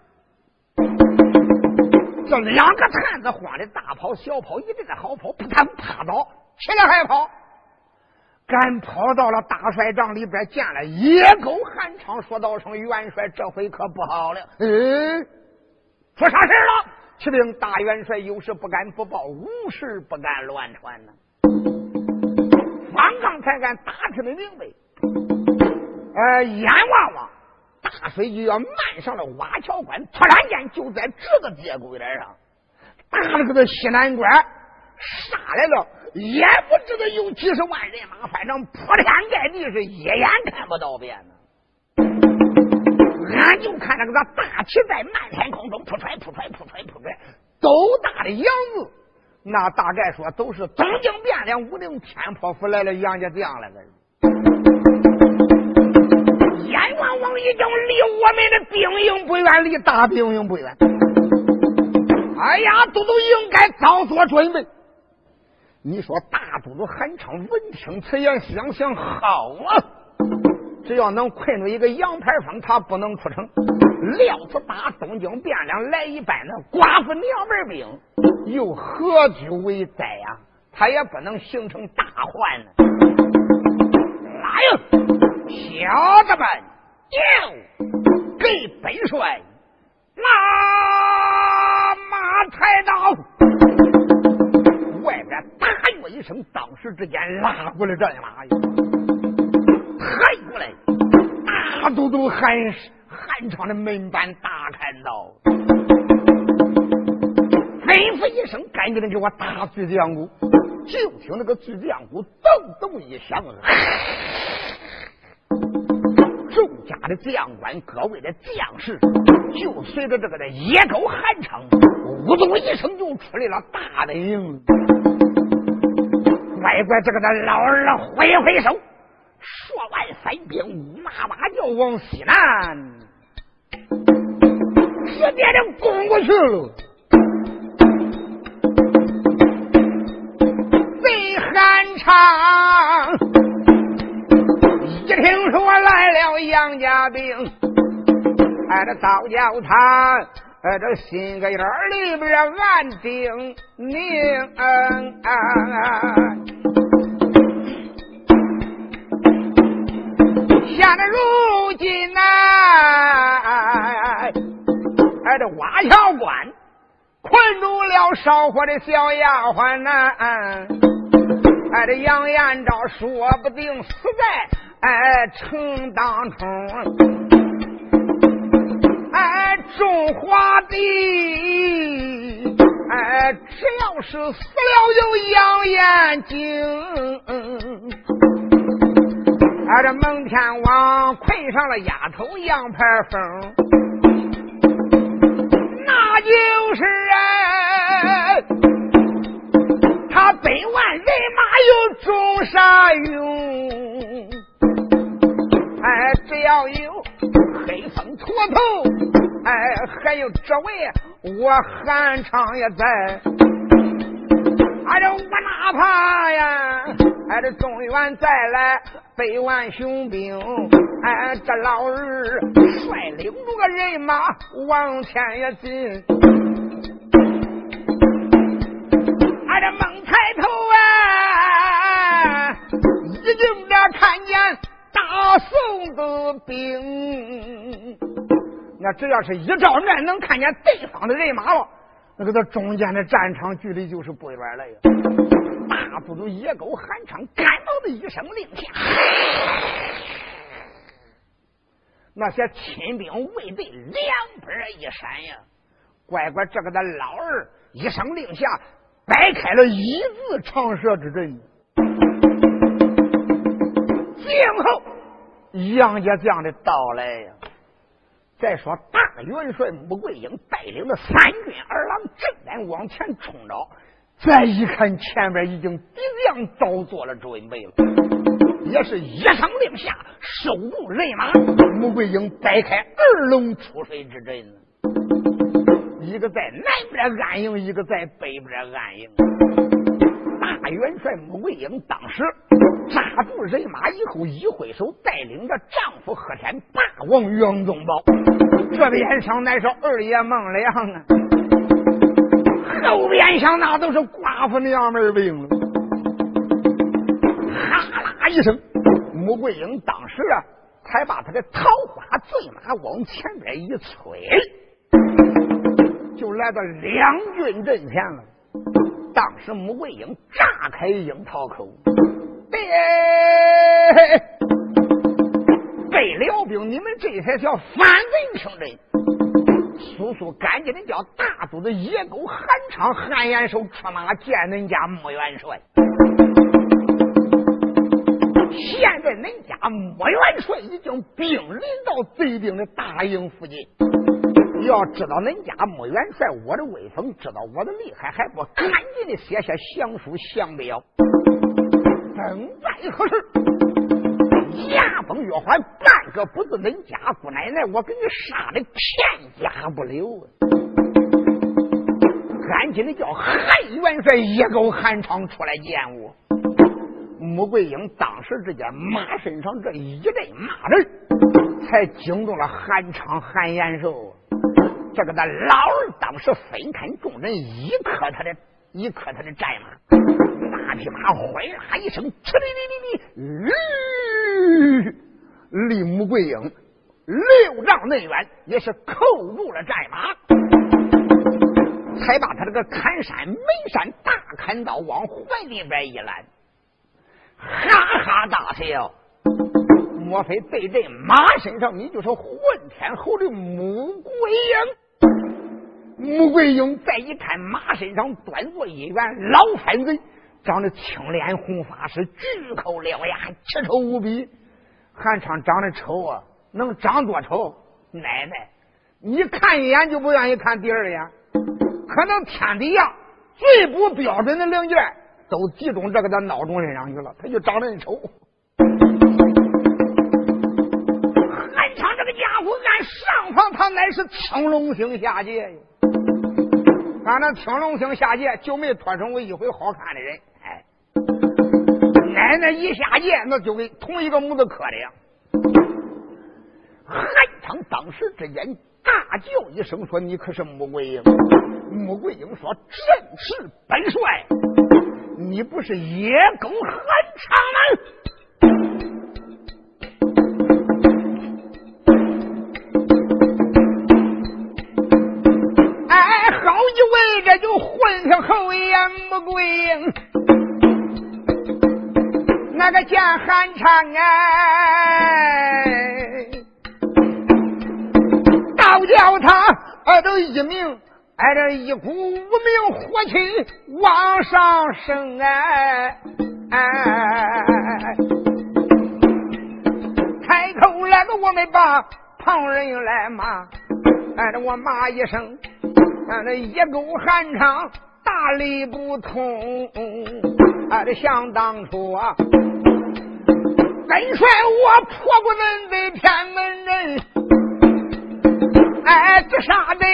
[2.28, 6.26] 这两个探子慌的大跑小跑，一阵的好跑，扑腾趴倒，
[6.58, 7.30] 起来还跑，
[8.46, 14.40] 赶跑到了大帅帐里边，见了野狗韩昌，说道声元帅，这回可不好了。
[14.58, 15.26] 嗯，
[16.16, 16.92] 出啥事了？
[17.18, 21.12] 启禀大元帅，有事不敢不报，无事不敢乱传呢。
[22.90, 24.64] 方刚才敢打听的明白，
[26.14, 27.28] 呃，眼望望。
[27.82, 32.34] 大水就要漫上了瓦桥关，突然间就在这个节骨眼上，
[33.10, 41.34] 打了个西南关杀来了，也不知道有几十万人马，反正铺天盖地是一眼看不到边呢。
[43.34, 47.16] 俺就看那个大旗在漫天空中扑揣扑揣扑揣扑揣，
[47.60, 47.70] 斗
[48.02, 48.90] 大的样子，
[49.42, 53.74] 那大概说都是东京汴梁武陵天破府来了杨家将来了。
[56.64, 60.76] 阎王王已经离我们的兵营不远，离大兵营不远。
[62.38, 64.66] 哎呀，都都应该早做准备。
[65.82, 69.84] 你说大都督韩昌闻听此言，想想好啊，
[70.86, 73.48] 只要能困住一个杨排风，他不能出城。
[74.18, 77.84] 料子打东京汴梁来一班的寡妇娘们兵，
[78.54, 80.38] 又何惧为灾呀？
[80.72, 82.70] 他也不能形成大患呢。
[84.40, 84.78] 来呀，
[85.48, 86.46] 小子们，
[87.10, 87.18] 要
[88.38, 89.40] 给本帅
[90.14, 92.92] 拉马抬刀。
[96.08, 98.50] 一声，当时之间拉过来战马呀，
[102.36, 102.72] 大都督韩
[103.08, 105.32] 韩昌的门板打开道，
[107.86, 110.28] 吩咐一声，赶紧的给我打巨将鼓。
[110.86, 112.30] 就听那个巨将鼓咚
[112.78, 113.42] 咚一响，
[116.50, 118.98] 众家的将官，各位的将士，
[119.58, 121.62] 就随着这个的野狗韩昌，
[122.26, 124.60] 呜咚一声就出来了大本营。
[126.60, 128.78] 乖乖，这个的老二挥挥手，
[130.26, 132.34] 三兵呜哇哇就往西南，
[135.06, 136.68] 直接就攻过去了。
[141.00, 141.54] 贼韩
[141.98, 142.04] 昌
[145.04, 147.22] 一听说来了杨家兵，
[148.68, 150.26] 哎，这早叫他。
[150.60, 151.58] 在这心个眼
[151.92, 154.02] 里边暗定明，
[160.86, 162.20] 现在如今呐，
[163.42, 164.30] 哎，
[165.36, 166.52] 这瓦窑关
[167.22, 169.90] 困住了烧火的小丫鬟呐，
[171.74, 174.24] 哎，这杨延昭说不定死在
[174.80, 176.46] 哎城当中。
[179.12, 180.76] 哎，中华的，
[182.92, 184.70] 哎，只要是死了
[185.02, 187.20] 有杨延景，
[189.68, 192.78] 俺，这蒙天王困上了丫头杨排
[193.10, 193.20] 风，
[195.84, 198.42] 那就是哎，
[200.08, 201.72] 他百万人马有
[202.04, 204.30] 中啥用，
[205.82, 207.04] 哎，只要有。
[207.66, 208.56] 黑风驼头，
[209.44, 209.52] 哎，
[210.04, 210.72] 还有这位
[211.40, 211.50] 我
[211.84, 212.84] 韩昌也在，
[214.86, 216.84] 哎，这我哪怕呀，
[217.28, 218.80] 哎，这中原再来
[219.16, 220.38] 百万雄兵，
[221.02, 224.14] 哎，这老二率领着个人马
[224.68, 226.04] 往前也进，
[229.48, 232.52] 哎，这猛抬头啊，
[233.14, 234.36] 一定得看见。
[234.92, 237.98] 大宋的兵，
[238.78, 241.66] 那只要是一照面能看见对方的人马了，
[242.18, 244.74] 那个这中间的战场距离就是不远了呀。
[245.76, 248.62] 大都督野狗韩昌赶到的一声令下，
[252.14, 253.94] 那些亲兵卫队两
[254.40, 255.36] 边一闪呀，
[256.06, 258.46] 乖乖这个的老二一声令下，
[259.06, 261.38] 摆开了一字长蛇之阵。
[264.16, 264.34] 静
[264.64, 264.82] 候
[265.74, 267.34] 杨家将的到来呀！
[268.38, 273.68] 再说大元帅穆桂英带领的三军二郎正在往前冲着，
[274.18, 277.72] 再一看前边已经敌将早做了准备了，
[278.64, 281.32] 也是一声令下收住人马。
[281.78, 284.44] 穆桂英摆开二龙出水之阵，
[286.00, 289.10] 一个在南边安营，一个在北边安营。
[290.40, 292.24] 大元帅穆桂英当时
[292.88, 298.02] 扎住人马以后，一挥手，带领着丈夫贺天霸王杨宗保，
[298.72, 301.04] 这边上乃是二爷孟良啊，
[302.86, 305.48] 后边上那都是寡妇娘们兵了。
[307.70, 308.58] 哈啦一声，
[309.12, 310.42] 穆桂英当时啊，
[310.84, 314.20] 才把他的桃花醉马往前边一催，
[316.16, 318.22] 就来到两军阵前了。
[319.14, 321.68] 当时穆桂英炸开樱桃口，
[322.50, 322.58] 被
[325.90, 328.95] 被辽兵，你们这才叫反贼听真。
[329.78, 332.38] 叔叔赶紧的叫大肚子野狗韩
[332.70, 335.60] 昌、韩延寿出马见恁家穆元帅。
[338.52, 343.58] 现在恁家穆元帅已经兵临到贼兵的大营附近。
[344.66, 350.82] 要知道恁家穆元帅我的威风，知道我的厉害，还不赶紧的写下降书降表？
[352.16, 353.14] 正在何时？
[354.68, 360.26] 牙崩月环，半个不是恁家姑奶奶，我给你杀的片甲不留。
[362.48, 363.34] 赶紧的叫韩
[363.74, 366.14] 元帅一狗韩昌出来见我。
[367.18, 370.86] 穆桂英当时之间马身上这一阵骂人，
[371.66, 374.14] 才惊动了韩昌、韩延寿。
[374.94, 378.34] 这个那老儿当时分开众人，一磕他的，
[378.72, 379.68] 一磕他的战马，
[380.76, 383.50] 匹马哗啦一声，哧哩哩哩
[384.82, 384.94] 哩，
[385.68, 386.52] 离穆桂英
[387.06, 388.94] 六丈内远，也是扣
[389.36, 390.14] 住了战马，
[392.00, 393.36] 才把他这个砍山眉
[393.72, 395.16] 山大砍刀往怀
[395.48, 396.24] 里边一揽，
[397.36, 398.92] 哈哈大笑。
[400.04, 402.26] 莫非对这马身上你就是混
[402.70, 404.12] 天侯的穆桂
[404.52, 404.76] 英？
[405.98, 409.98] 穆桂英再一看，马身上端坐一员老反贼，
[410.46, 414.28] 长得青脸红发，是巨口獠牙，奇丑无比。
[414.94, 417.52] 韩昌长得丑啊，能长多丑？
[417.90, 418.48] 奶奶，
[419.02, 421.00] 你看一眼就不愿意看第二眼。
[421.88, 422.94] 可能天底下
[423.34, 424.78] 最不标准的零件
[425.28, 428.00] 都集中这个的孬种身上去了，他就长得丑。
[431.56, 435.52] 韩昌这个家伙，按上方他乃是青龙星下界。
[437.04, 440.18] 俺那青龙星下界就没脱成过一回好看的人，
[442.14, 444.90] 奶奶一下界那就跟同一个母子磕的呀。
[446.84, 447.04] 韩
[447.42, 451.02] 昌当时之间大叫一声说：“你可是穆桂英？”
[451.70, 452.78] 穆桂英说：“正
[453.18, 454.24] 是本帅，
[455.18, 456.78] 你不是野狗韩
[457.16, 457.58] 昌吗？”
[465.88, 465.98] 哎，
[466.44, 469.92] 好一位这就混上后眼穆桂英，
[472.66, 474.02] 那个见韩昌哎，
[478.56, 479.30] 倒叫他
[479.84, 480.76] 哎都一命
[481.14, 482.20] 哎这一股无名
[482.72, 483.46] 火气
[483.80, 485.96] 往上升哎
[486.50, 486.58] 哎，
[490.26, 491.80] 开口来个我们把
[492.18, 493.42] 旁人来骂，
[494.16, 495.38] 哎这我骂一声。
[496.08, 497.70] 俺这一勾寒昌
[498.04, 499.68] 大力不通，
[500.70, 502.14] 俺这想当初啊，
[503.88, 506.02] 本帅我破过恁的天
[506.34, 507.00] 门人，
[508.84, 509.86] 哎，这啥的？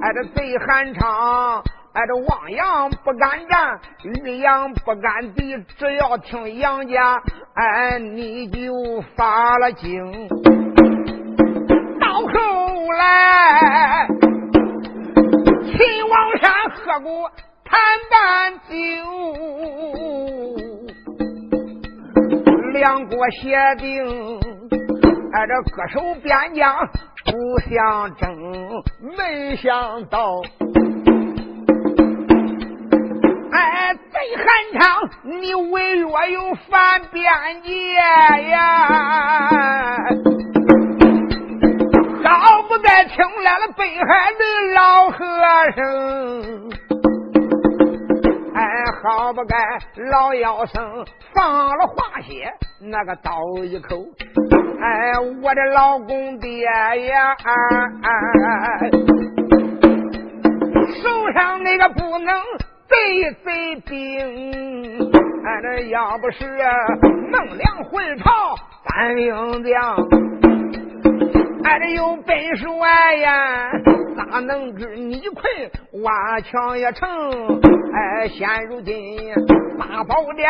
[0.00, 3.78] 哎，这贼寒昌，哎，这望洋不敢战，
[4.24, 7.22] 玉阳不敢敌，只要听杨家，
[7.54, 10.28] 哎，你就发了惊。
[12.08, 14.08] 后来，
[15.62, 17.30] 秦王山喝过
[17.68, 17.78] 谈
[18.10, 18.74] 淡酒，
[22.72, 24.38] 两国协定，
[25.32, 26.88] 哎，这各守边疆
[27.24, 27.32] 不
[27.68, 28.24] 相争，
[29.16, 30.40] 没想到，
[33.52, 34.46] 哎，贼汉
[34.80, 37.24] 昌，你违约又犯边
[37.62, 37.70] 界
[38.50, 38.58] 呀！
[42.24, 45.18] 好不该听来了北海的老和
[45.76, 46.65] 尚，
[49.02, 49.56] 好不该
[50.10, 51.04] 老妖僧
[51.34, 53.96] 放了化血，那个刀一口，
[54.80, 57.36] 哎，我的老公爹呀，
[61.02, 62.40] 手上那个不能
[62.88, 65.10] 贼贼兵，
[65.44, 66.46] 哎，那要不是
[67.30, 69.96] 孟良回朝单兵将。
[71.66, 73.72] 还得有本帅呀，
[74.14, 75.44] 哪能知你困
[76.04, 77.08] 挖墙也成？
[77.92, 78.94] 哎，现如今
[79.76, 80.48] 大宝殿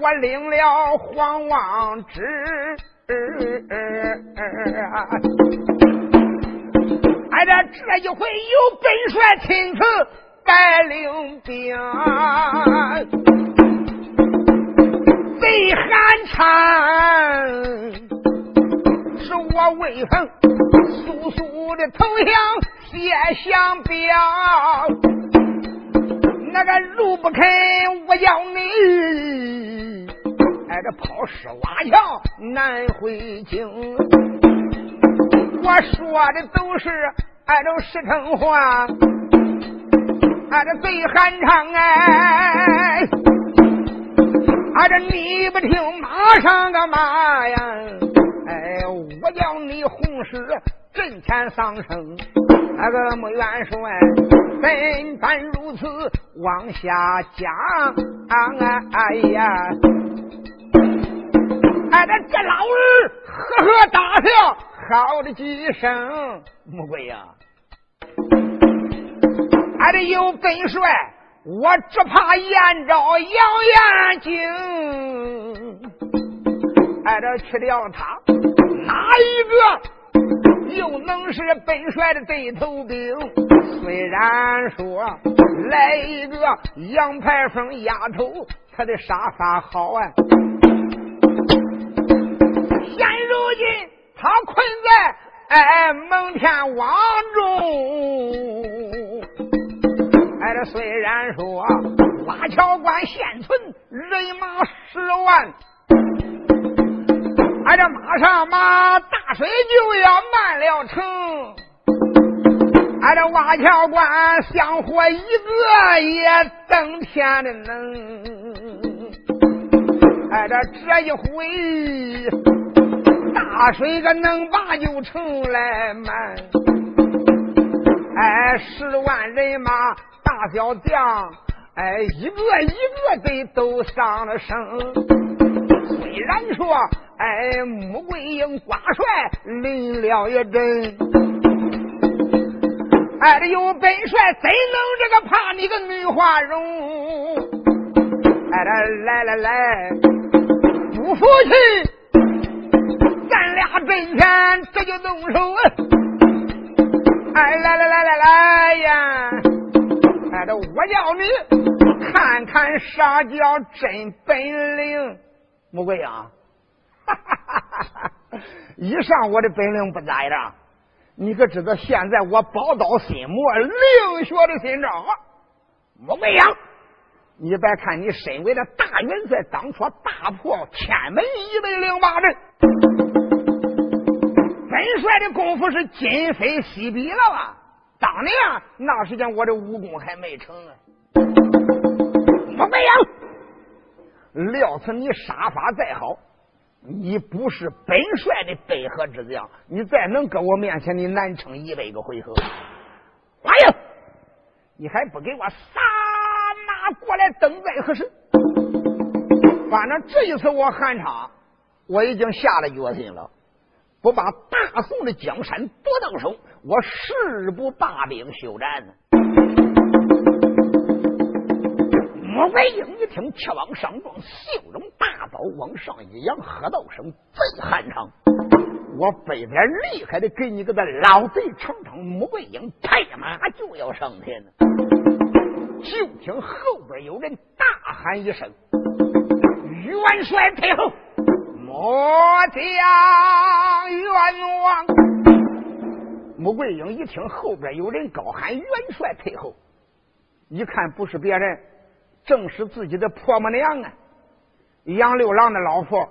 [0.00, 2.22] 我领了皇王旨，
[7.30, 9.82] 哎，这这一回有本帅亲自
[10.46, 11.76] 带领兵，
[15.38, 15.84] 贼寒
[16.28, 18.05] 昌。
[19.26, 20.28] 是我威风，
[20.88, 22.32] 速速的投降
[22.84, 23.10] 谢
[23.50, 23.96] 降表。
[26.52, 27.42] 那个路不肯，
[28.06, 30.06] 我要你，
[30.68, 33.68] 挨着抛尸挖桥难回京。
[35.64, 35.98] 我说
[36.32, 36.88] 的都是
[37.46, 38.86] 挨着实诚话，
[40.52, 43.00] 挨着贼寒昌哎，
[44.76, 47.56] 挨着你不听，马上干嘛呀？
[48.48, 48.80] 哎，
[49.22, 50.38] 我叫你红石
[50.94, 52.16] 阵前丧生，
[52.76, 53.76] 那个穆元帅
[54.62, 55.86] 怎敢如此
[56.36, 57.52] 往下讲？
[58.92, 59.44] 哎呀，
[61.92, 63.34] 哎，这这老儿呵
[63.64, 64.28] 呵大笑，
[64.88, 66.42] 好的几声。
[66.64, 67.24] 穆桂呀，
[69.80, 70.80] 俺这有本帅，
[71.44, 74.32] 我只怕燕昭杨延景，
[77.06, 78.18] 俺这去掉他，
[78.84, 83.16] 哪一个又能是本帅的对头兵？
[83.80, 85.04] 虽然说
[85.70, 86.36] 来一个
[86.94, 88.44] 杨排风丫头，
[88.76, 90.02] 他的杀法好啊，
[92.84, 95.16] 现如今他困在。
[95.48, 96.88] 哎，蒙天网
[97.34, 97.40] 中，
[100.40, 101.64] 哎，这虽然说
[102.26, 103.56] 拉桥关现存
[103.90, 105.54] 人马十万，
[107.66, 111.02] 俺，这马上马大水就要漫了城，
[113.02, 116.28] 俺，这瓦桥关香火一个也
[116.68, 117.92] 登天的能，
[120.30, 120.54] 哎，这
[120.86, 121.26] 这一回。
[123.34, 126.36] 大水个能把就成来满，
[128.16, 129.70] 哎，十万人马
[130.22, 131.32] 大小将，
[131.74, 135.25] 哎，一个一个的都上了身。
[136.16, 136.74] 虽然说，
[137.18, 139.04] 哎，穆桂英挂帅
[139.60, 140.96] 领了一阵，
[143.20, 147.36] 哎，这有本帅怎能这个怕你个女花容？
[148.50, 148.64] 哎，
[149.04, 149.90] 来来来，
[150.94, 151.50] 不服气。
[153.28, 154.26] 咱俩阵前
[154.72, 155.54] 这就动手，
[157.34, 159.30] 哎，来来来来来呀！
[160.32, 161.28] 哎，这我叫你
[162.10, 164.38] 看看啥叫真本
[164.78, 165.18] 领，
[165.76, 166.30] 穆桂英，哈
[167.04, 168.40] 哈哈哈哈！
[168.78, 170.54] 以上我的本领不咋样，
[171.16, 175.12] 你可知道现在我宝刀心魔，另学的新招啊！
[176.00, 176.40] 穆桂英，
[177.36, 182.34] 你别看你身为这大元帅，当初大破天门一百零八阵。
[184.70, 187.54] 本帅的功夫是今非昔比了吧？
[188.00, 190.72] 当年啊那时间我的武功还没成啊！
[191.12, 192.96] 不这样，
[194.36, 196.18] 料此你杀法再好，
[196.82, 202.34] 你不是本帅的北河之将，你再能搁我面前，你难撑一百个回合。
[203.44, 203.76] 哎呀，
[204.76, 205.80] 你还不给我撒
[206.66, 208.10] 马过来，等待何时？
[209.70, 211.30] 反正这一次我汉场，
[211.88, 213.30] 我已经下了决心了。
[214.02, 218.92] 不把大宋的江山夺到手，我誓不罢兵休战呢
[222.36, 228.10] 穆桂英一听，气往上撞，袖中大刀往上一扬，喝道声：“贼汉长！
[228.98, 234.50] 我北边厉害的，给你个的老贼尝尝！”穆桂英拍马就要上天呢，
[235.82, 237.64] 就听后边有人大
[237.94, 238.52] 喊一声
[239.82, 240.92] ：“元帅退后！”
[241.56, 244.12] 末将冤
[244.62, 244.84] 枉！
[246.36, 249.56] 穆桂英一听后边有人高喊“元帅退后”，
[250.50, 251.58] 一看不是别人，
[252.26, 253.92] 正是自己的婆母娘啊！
[254.84, 256.04] 杨六郎的老婆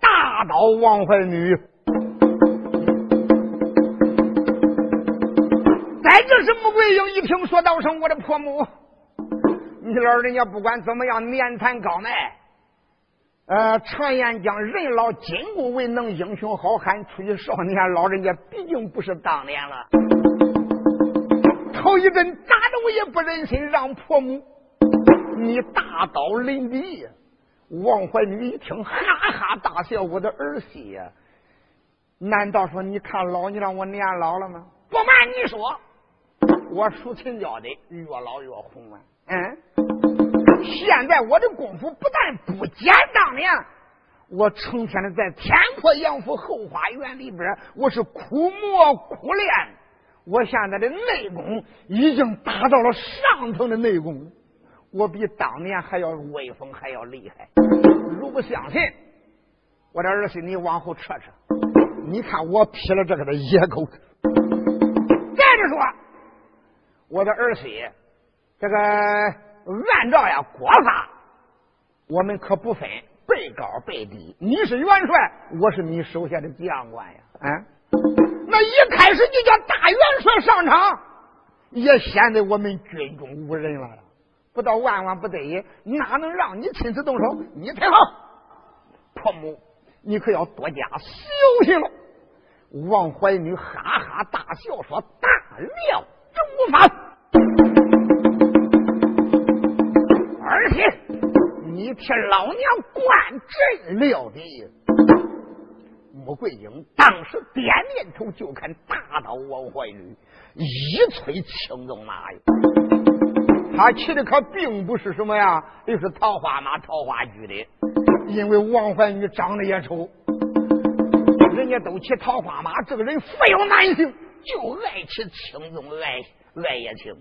[0.00, 1.56] 大刀王怀女。
[6.02, 8.66] 再就是穆桂英一听说道声“我的婆母”，
[9.82, 12.10] 你老人家不管怎么样，年残高迈。
[13.46, 17.92] 呃，常言讲，人老筋骨为能，英雄好汉出去少年。
[17.92, 19.86] 老人家毕竟不是当年了，
[21.72, 24.42] 头一阵打的我也不忍心让婆母
[25.42, 27.06] 你大刀临敌。
[27.82, 31.10] 王怀女一听，哈哈大笑：“我的儿媳呀，
[32.18, 34.66] 难道说你看老你让我年老了吗？
[34.90, 35.80] 不瞒你说，
[36.70, 39.00] 我属秦教的，越老越红啊。
[39.26, 39.58] 嗯。
[40.64, 43.50] 现在我的功夫不但不减当年，
[44.28, 47.40] 我成天的在天阔杨府后花园里边，
[47.74, 49.48] 我是苦磨苦练。
[50.24, 54.30] 我现在的内功已经达到了上层的内功，
[54.92, 57.48] 我比当年还要威风，还要厉害。
[58.20, 58.80] 如不相信，
[59.92, 61.30] 我的儿孙，你往后撤撤，
[62.06, 63.86] 你看我劈了这个的野狗。
[63.86, 65.78] 再者说，
[67.08, 67.82] 我的儿媳，
[68.58, 68.76] 这个。
[69.64, 71.08] 按照呀国法，
[72.08, 72.82] 我们可不分
[73.28, 74.34] 辈高辈低。
[74.40, 77.20] 你是元帅，我是你手下的将官呀。
[77.38, 77.48] 啊，
[78.48, 80.98] 那一开始就叫大元帅上场，
[81.70, 83.88] 也显得我们军中无人了。
[84.54, 87.42] 不到万万不得已，哪能让你亲自动手？
[87.54, 87.96] 你退后，
[89.14, 89.58] 婆母，
[90.02, 91.90] 你可要多加小心了。
[92.88, 95.28] 王怀女哈哈大笑说：“大
[95.58, 96.86] 料正无法。”
[100.44, 100.84] 而且，
[101.64, 102.60] 你替老娘
[102.92, 103.40] 灌
[103.86, 104.40] 阵了的
[106.12, 110.14] 穆桂英，当时点点头，就看大刀王怀女
[110.54, 112.38] 一催青龙马呀。
[113.76, 117.66] 他骑的可并不是什么呀，又是桃花马、桃花驹的，
[118.28, 120.08] 因为王怀女长得也丑，
[121.56, 124.12] 人家都骑桃花马，这个人富有男性，
[124.44, 126.20] 就爱骑青鬃爱
[126.62, 127.12] 爱也青。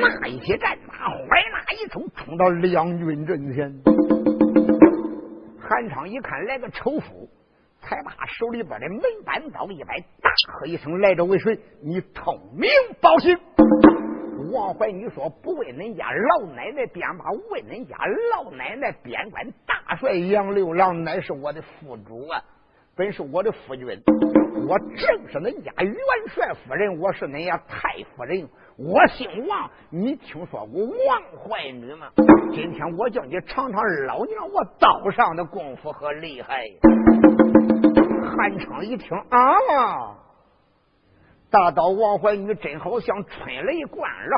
[0.00, 3.72] 那一匹战马，怀那一冲，冲到两军阵前。
[5.60, 7.28] 韩昌一看来个丑妇，
[7.80, 11.58] 才把手里边的门板刀一摆，大喝一声：“来者为谁？
[11.82, 12.70] 你通名
[13.00, 13.36] 报姓！”
[14.54, 17.96] 王怀女说：“不为恁家老奶奶编吧，为恁家
[18.32, 22.40] 老奶奶边关大帅杨六郎乃是我的副主啊，
[22.94, 23.84] 本是我的夫君，
[24.68, 25.96] 我正是恁家元
[26.28, 28.48] 帅夫人，我是恁家太夫人。”
[28.78, 32.08] 我姓王，你听说过王怀女吗？
[32.52, 36.64] 今天我叫你尝尝老娘我刀上的功夫和厉害。
[38.36, 40.16] 韩昌一听啊，
[41.54, 44.28] 大刀王怀女真好像春雷贯耳，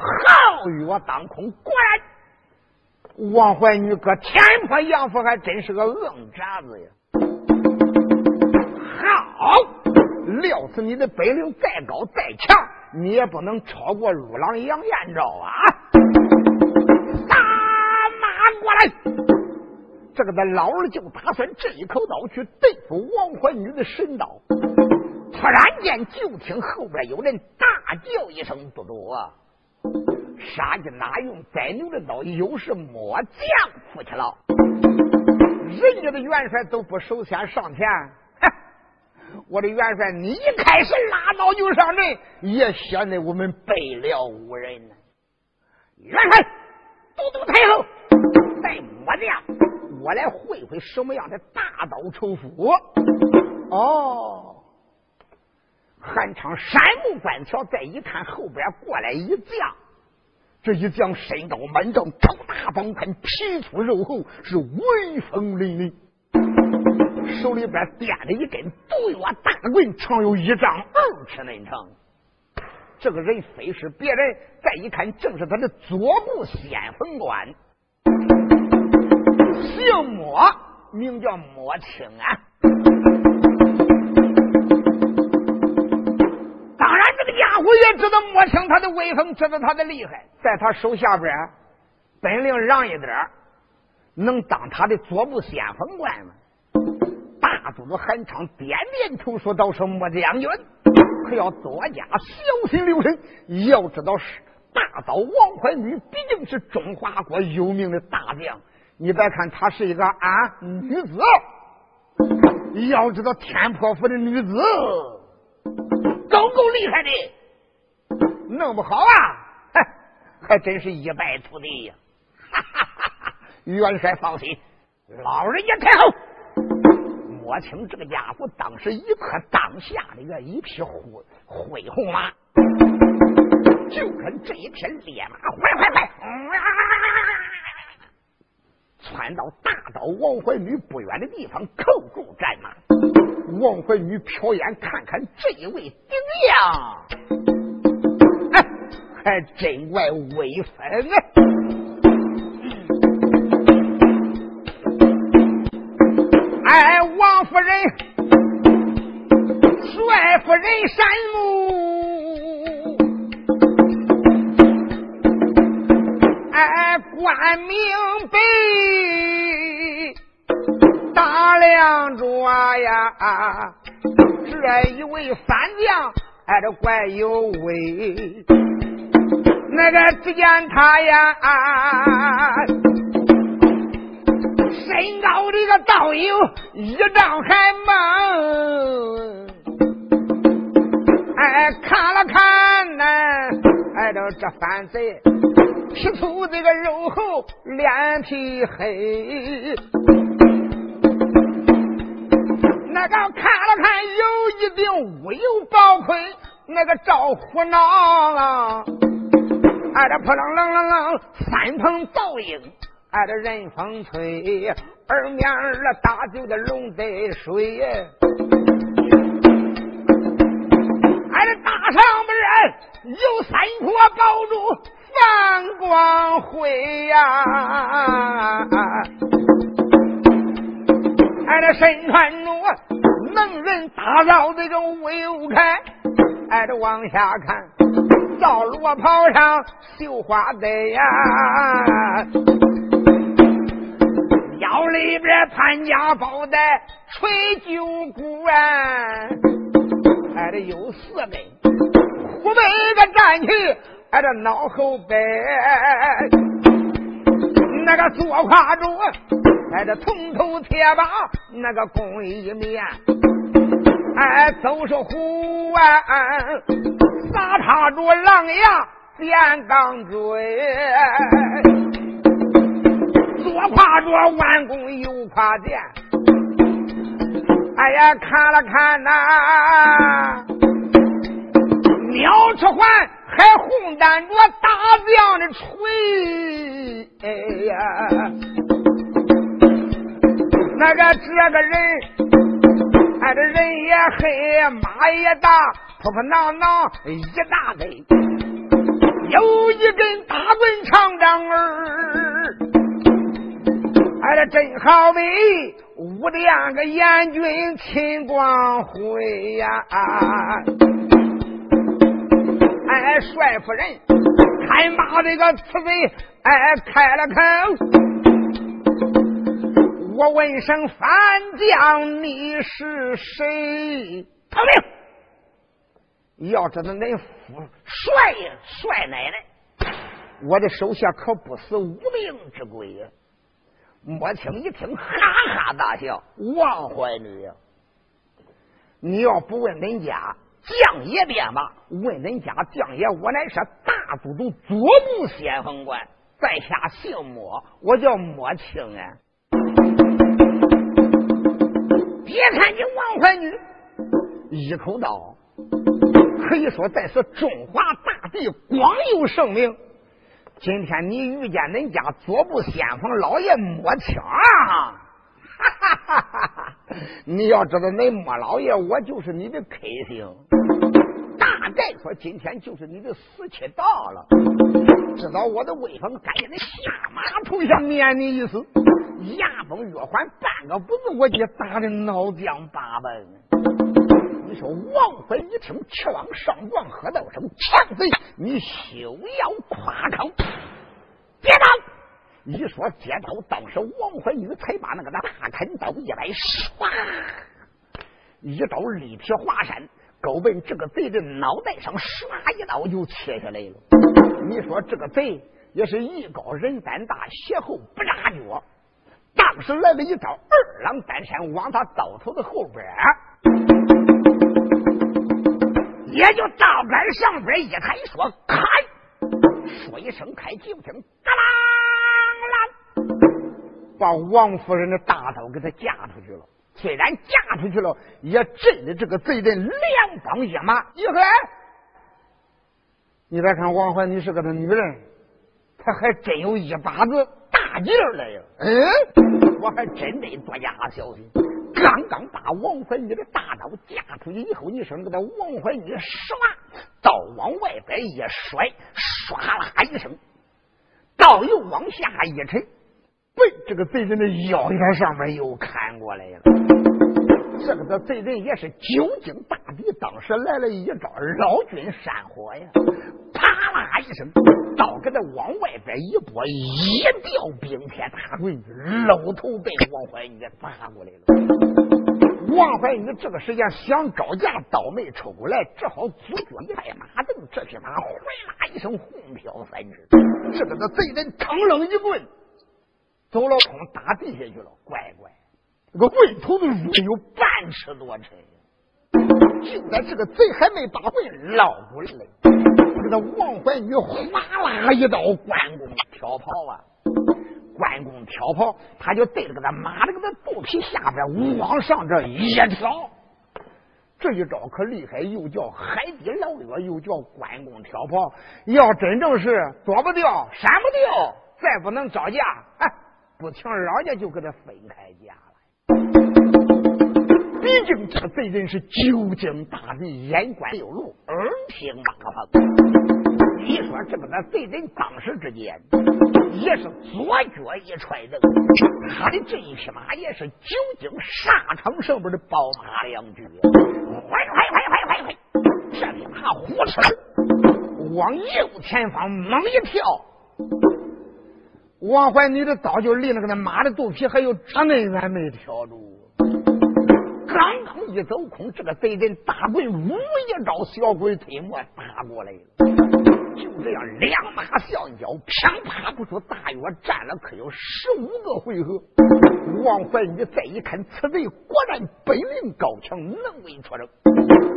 [0.61, 1.51] 皓月当空。
[1.51, 1.73] 果
[3.17, 6.87] 然，王怀女搁天坡杨府还真是个硬渣子呀。
[9.39, 9.55] 好，
[10.43, 12.55] 料死你的本领再高再强。
[12.93, 15.51] 你也不能超过入狼杨延昭啊！
[17.27, 17.39] 打
[18.21, 18.27] 马
[18.61, 18.93] 过来！
[20.15, 24.39] 这个他老二就打算这一口刀去对付王怀女的神刀。
[25.39, 29.33] 突然间，就听后边有人大叫一声：“不多！”
[30.55, 32.23] 杀鸡哪用宰牛的刀？
[32.23, 34.37] 又是末将出去了。
[35.69, 37.87] 人家的元帅都不首先上前。
[39.49, 44.95] 我的元帅，你一开始拉刀就上阵，也显得我们败了无人呢。
[45.99, 46.43] 元帅，
[47.17, 47.85] 都督太后，
[48.63, 49.43] 在末将，
[50.03, 52.71] 我来会会什么样的大刀仇富。
[53.71, 54.56] 哦，
[56.07, 59.75] 韩昌山木观桥，再一看后边过来一将，
[60.63, 65.93] 这一将身高满丈，头大方宽，皮粗肉厚，是威风凛凛。
[67.43, 71.89] 手里边掂着一根独药大棍，长有一丈二尺那长。
[73.01, 77.53] 这个人非是别人，再一看正是他的左部先锋官，
[79.61, 80.41] 姓莫，
[80.93, 82.39] 名叫莫青啊。
[87.67, 91.35] 我也知道莫青他的威风，知道他的厉害，在他手下边
[92.23, 93.03] 本领让一点
[94.15, 96.33] 能当他的左部先锋官吗？
[97.41, 100.49] 大都督韩昌点点头说：“道是莫将军，
[101.29, 103.19] 可要多加小心留神。
[103.67, 104.41] 要知道，是
[104.73, 108.61] 大刀王怀女毕竟是中华国有名的大将。
[108.97, 110.15] 你别看她是一个啊
[110.61, 111.19] 女子，
[112.89, 114.55] 要知道天婆府的女子
[116.31, 117.11] 够够厉害的，
[118.49, 119.07] 弄不好啊，
[120.41, 121.95] 还真是一败涂地呀！
[122.51, 123.35] 哈哈哈哈
[123.65, 124.57] 元帅放心，
[125.23, 126.15] 老人家太后。”
[127.43, 131.01] 我听这个家伙当时一刻当下的个一匹灰
[131.47, 132.31] 灰红马，
[133.89, 136.11] 就跟这一匹烈马，快快快，
[138.99, 142.71] 窜到大刀王怀女不远的地方，扣住战马。
[143.61, 146.19] 王怀女瞟眼看看这一位顶
[146.49, 147.17] 将，哎，
[149.27, 151.19] 还真怪威风啊！
[156.65, 157.69] 哎，王夫人，
[159.83, 161.05] 帅夫人山
[161.35, 161.37] 木，
[166.53, 167.69] 哎，关明
[168.31, 168.39] 北
[171.13, 173.75] 大梁庄呀，
[174.45, 176.13] 这一位三将，
[176.45, 178.47] 哎，这怪有威，
[179.77, 181.37] 那个只见他呀。
[184.69, 186.35] 身高的个倒有
[186.75, 187.89] 一丈还猛，
[191.37, 193.05] 哎，看了看呢，
[193.97, 195.21] 哎，这这反贼
[195.95, 199.75] 皮粗这个肉厚，脸皮黑，
[202.93, 204.21] 那个看了看有
[204.61, 204.81] 一顶
[205.25, 206.17] 乌有宝盔，
[206.67, 208.85] 那个赵虎囊啊，
[209.97, 212.61] 哎，这扑棱棱棱棱三蓬倒影。
[213.13, 214.69] 挨着人风吹，
[215.09, 217.97] 耳面儿大酒的龙得水，挨
[221.47, 222.37] 着大上边
[223.07, 224.21] 有三坡宝
[224.51, 224.55] 珠
[225.15, 227.17] 放光辉呀，
[231.47, 232.51] 挨着身穿着
[233.33, 235.81] 能人打造这个武开，
[236.51, 237.86] 挨着往下看。
[238.41, 239.65] 到罗袍上
[239.99, 241.01] 绣花带呀，
[244.61, 246.81] 腰里边潘家宝带
[247.11, 247.29] 吹
[247.61, 249.29] 九股啊，
[250.35, 251.31] 还得有四根，
[252.43, 252.57] 虎背
[252.95, 253.49] 个站起，
[254.11, 255.15] 挨着脑后背，
[257.85, 258.87] 那个坐胯着，
[259.73, 261.05] 挨着铜头铁把，
[261.55, 262.85] 那个弓一面，
[264.17, 265.81] 哎，都是虎啊。
[267.35, 268.89] 打插着狼牙
[269.19, 270.57] 变钢锥，
[273.43, 275.79] 左挎着弯弓右挎箭。
[277.77, 279.11] 哎呀，看了看呐，
[282.11, 282.79] 鸟翅环
[283.27, 284.69] 还红担着大
[285.05, 285.61] 将的锤。
[287.23, 287.29] 哎
[287.67, 287.75] 呀，
[290.79, 291.73] 那个这个人，
[293.27, 295.51] 哎，这人也黑，马也大。
[296.01, 297.21] 扑扑囊囊一
[297.51, 297.89] 大堆，
[299.31, 302.55] 有一根大棍长丈儿，
[304.23, 305.19] 哎，这真好比
[305.97, 307.43] 五两个阎君
[307.79, 309.67] 秦光辉呀！
[312.89, 313.85] 哎，帅夫人，
[314.69, 316.13] 看马这个刺猬，
[316.45, 316.53] 哎，
[316.95, 317.35] 开了口，
[320.17, 321.09] 我问声范
[321.59, 324.27] 将，你是谁？
[324.49, 324.63] 逃
[326.39, 326.53] 命！
[326.53, 327.25] 要知道恁夫
[327.85, 329.45] 帅呀，帅奶奶，
[330.43, 333.07] 我的手下可不是无名之鬼呀！
[334.07, 336.23] 莫清一听，哈哈大笑。
[336.57, 337.53] 王怀女呀，
[339.01, 346.09] 你要不问恁家将爷便罢，问恁家将爷，我乃是大都督左部先锋官，
[346.39, 349.19] 在下姓莫，我叫莫清啊。
[352.37, 353.59] 别看你王怀女
[354.51, 355.35] 一口道。
[356.49, 359.75] 可以说，在此中华大地广有盛名。
[360.59, 366.75] 今天你遇见恁家左部先锋老爷莫枪，哈哈哈哈哈！
[367.25, 370.31] 你要知道，恁莫老爷，我就是你的克星。
[371.39, 374.27] 大概说，今天就是你的死期到了。
[375.17, 376.67] 知道我的威风，赶紧的下
[377.15, 378.65] 马投降，免你一死。
[379.35, 383.27] 牙崩月环，半个不字，我就打的脑浆八奔。
[384.59, 390.31] 说王辉一听，气往上撞，喝道声：“强贼，你休要夸口！”
[391.43, 391.67] 接刀！
[392.45, 395.21] 一说接刀，当时王怀玉才把那个大
[395.51, 396.89] 砍刀一来，唰，
[398.41, 399.87] 一刀力劈华山，
[400.23, 403.75] 勾奔这个贼的脑袋上，唰一刀就切下来了。
[404.49, 408.65] 你说这个贼也是艺高人胆大，鞋后不扎脚，
[409.37, 412.85] 当时来了一招二郎担山，往他刀头的后边。
[416.13, 418.57] 也就刀杆上边一抬，说开，
[419.85, 421.31] 说一声开，就听嘎
[422.97, 426.41] 啷啷，把王夫人的大刀给他架出去了。
[426.75, 430.83] 虽然架出去了，也震的这个贼人两帮一马。
[430.95, 431.15] 一回，
[433.29, 435.01] 你再看王怀，你是个他女人，
[435.79, 437.29] 他还真有一把子
[437.77, 438.41] 大劲儿来呀！
[438.59, 441.31] 嗯，我还真得多加小心。
[441.75, 445.31] 刚刚把王怀女的大刀架出去以后，你声给他王
[445.63, 446.01] 怀女唰，
[447.03, 448.67] 刀往外边一甩，
[449.29, 450.17] 唰啦一声，
[451.19, 452.63] 刀又往下一沉，
[453.35, 456.41] 奔这个贼人的腰眼上面又砍过来了。
[457.59, 461.11] 这个贼人也是久经大敌，当时来了一招
[461.41, 462.67] 老君山火呀，
[463.35, 464.31] 啪啦一声，
[464.77, 468.63] 刀给他往外边一拨，一掉冰天大棍，
[469.07, 471.21] 搂头被王怀玉砸过来了。
[472.55, 478.03] 王怀玉这个时间想招架，刀没抽过来，只好左脚一拍马凳，这匹马回
[478.47, 480.07] 啦一声红飘三尺。
[480.53, 482.23] 这个那贼人腾楞一棍，
[483.31, 485.31] 走了空打地下去了，乖乖。
[485.93, 488.37] 这个棍头的入有半尺多沉，
[489.63, 492.09] 就在这个贼还没把棍捞过来，
[492.43, 496.81] 这个王怀女哗啦一刀关公挑袍啊，
[497.77, 503.11] 关公挑袍，他就对着个他马的个他肚皮下边往上这一挑，
[504.19, 508.33] 这一招可厉害，又叫海底捞月，又叫关公挑袍。
[508.67, 512.41] 要真正是躲不掉、闪不掉，再不能招架，
[512.79, 512.87] 哎，
[513.39, 516.46] 不听人家就给他分开架了。
[517.67, 522.49] 毕竟这个贼人是久经大敌，眼观六路，耳听八方。
[523.59, 525.75] 你说这个那贼人当时之间
[526.53, 528.41] 也是左脚一踹蹬，
[529.11, 535.37] 他的这一匹马也是久经沙场上边的宝马良驹，快快快快快快！
[535.93, 537.01] 这匹马虎齿
[538.15, 540.05] 往右前方猛一跳，
[541.99, 546.13] 王怀女的刀就离那个那马的肚皮还有这么远没挑住。
[547.47, 552.59] 刚刚一走空，这个贼人大棍呜一招，小鬼推磨打过来了。
[553.57, 559.01] 就这样，两马相交，啪啪不出大约战了可有十五个回合。
[559.85, 564.09] 王怀玉再一看，此贼果然本领高强，能为出征。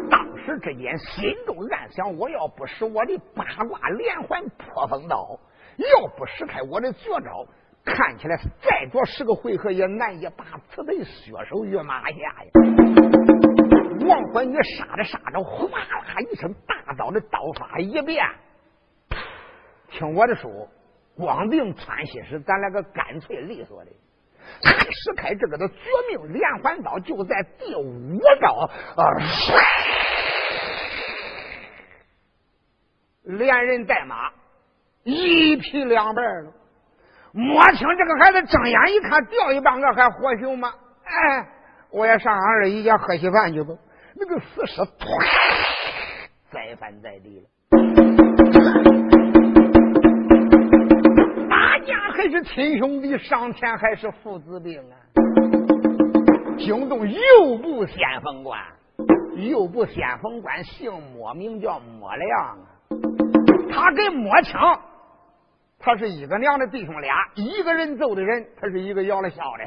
[0.10, 5.40] 当时之间，心中暗想：我要不使我的八卦连环破风刀，
[5.78, 7.46] 要不使开我的绝招。
[7.86, 12.36] 看起来再着十个回合也难以把此贼血手于马下呀！
[14.08, 18.26] 王怀女杀着杀着，哗啦一声，大刀的刀法一变。
[19.90, 20.68] 听我的说，
[21.16, 23.92] 光腚窜西时，咱来个干脆利索的。
[24.92, 25.76] 使开这个的绝
[26.10, 28.70] 命连环刀，就在第五招，
[33.24, 34.32] 连人带马
[35.04, 36.54] 一劈两半了。
[37.32, 40.74] 摸清这个孩子睁眼一看，掉一半个还活熊吗？
[41.04, 41.48] 哎，
[41.92, 43.74] 我也上俺二姨家喝稀饭去吧。
[44.16, 45.08] 那个死尸突
[46.52, 47.46] 再翻在地了。
[51.48, 54.98] 打架还是亲兄弟，上天还是父子兵啊！
[56.58, 58.60] 惊动右部先锋官，
[59.36, 62.58] 右部先锋官姓莫，名叫莫亮啊。
[63.72, 64.60] 他跟摸清。
[65.90, 69.64] 他是一个娘的弟兄俩，一个人揍的人，他是一个摇了笑的。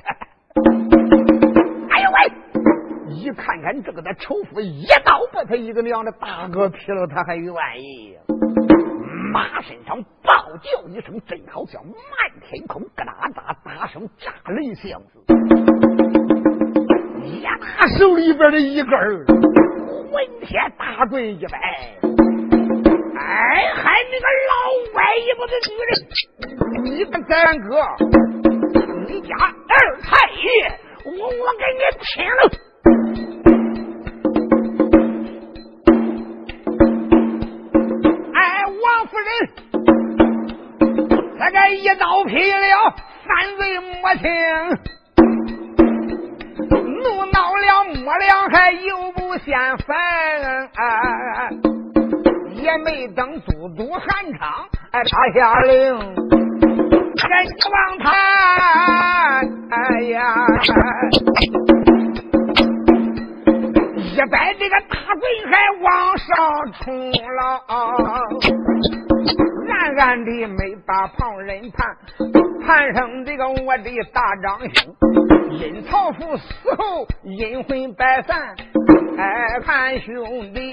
[1.91, 3.13] 哎呦喂！
[3.13, 8.17] 一看看这个的仇夫，一刀把他一个娘的大哥劈了，他还愿意。
[9.33, 11.93] 马身上暴叫一声，真好像满
[12.41, 15.19] 天空咯哒哒打声炸雷响似。
[17.25, 18.93] 一拿手里边的一根
[19.27, 22.12] 混天大棍一摆。
[23.25, 24.53] 哎，还那个老
[24.95, 25.91] 歪一子的女人，
[26.85, 27.71] 你个咱哥，
[29.07, 29.31] 你家
[29.69, 30.43] 二太爷，
[31.05, 32.41] 我我给你拼了！
[38.35, 38.41] 哎，
[38.83, 39.31] 王夫人，
[41.39, 42.65] 这个一刀劈了
[43.25, 44.25] 三贼莫情，
[47.01, 49.91] 怒恼了母良，还又不嫌烦。
[52.63, 55.99] 也没等都督韩昌哎他下令，
[57.19, 58.11] 还指望他
[59.71, 60.47] 哎呀，
[63.97, 65.53] 一摆这个大棍还
[65.83, 67.61] 往上冲了，
[69.69, 71.97] 暗暗的没把旁人盼，
[72.65, 74.95] 盼上这个我的大长兄，
[75.51, 78.55] 因曹府死后阴魂百散，
[79.19, 80.73] 哎，看兄弟。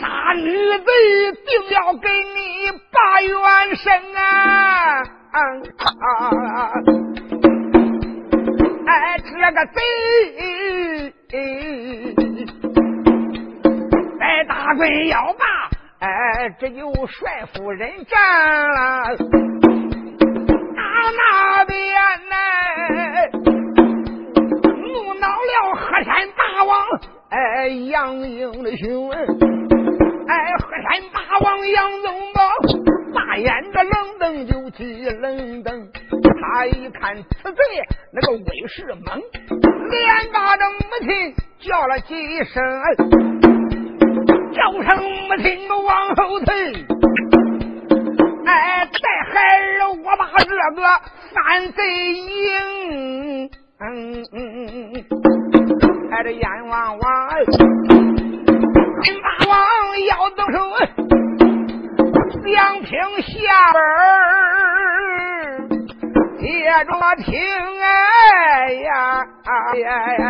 [0.00, 0.84] 杀女贼，
[1.46, 3.86] 定要给你把冤伸
[4.16, 4.22] 啊！
[8.86, 9.76] 哎，这个贼，
[14.20, 15.44] 哎，大棍要把，
[16.00, 16.08] 哎，
[16.58, 18.20] 这就帅夫人占
[18.70, 19.16] 了。
[20.76, 20.82] 打
[21.16, 21.20] 那
[21.66, 21.76] 边
[22.28, 22.36] 呢，
[24.92, 26.70] 怒恼了河山大王，
[27.30, 29.10] 哎，杨英的兄。
[30.28, 32.42] 哎，河山大王杨宗保，
[33.14, 35.88] 大眼的冷瞪就起冷瞪。
[36.40, 37.62] 他一看此贼
[38.12, 39.22] 那个威势猛，
[39.90, 42.14] 连把这母亲叫了几
[42.44, 42.62] 声，
[44.52, 46.72] 叫声母亲往后退。
[48.44, 50.82] 哎，带孩儿我把这个
[51.32, 53.50] 三贼迎。
[53.80, 54.94] 嗯嗯嗯嗯，
[56.10, 58.17] 哎，这阎王王。
[59.22, 59.56] 大王
[60.08, 60.58] 要动手，
[62.44, 63.32] 两瓶下
[63.72, 63.78] 本
[66.38, 66.44] 接
[66.84, 66.90] 着
[67.22, 67.26] 听
[67.80, 68.90] 哎呀
[69.74, 69.84] 呀
[70.14, 70.22] 呀！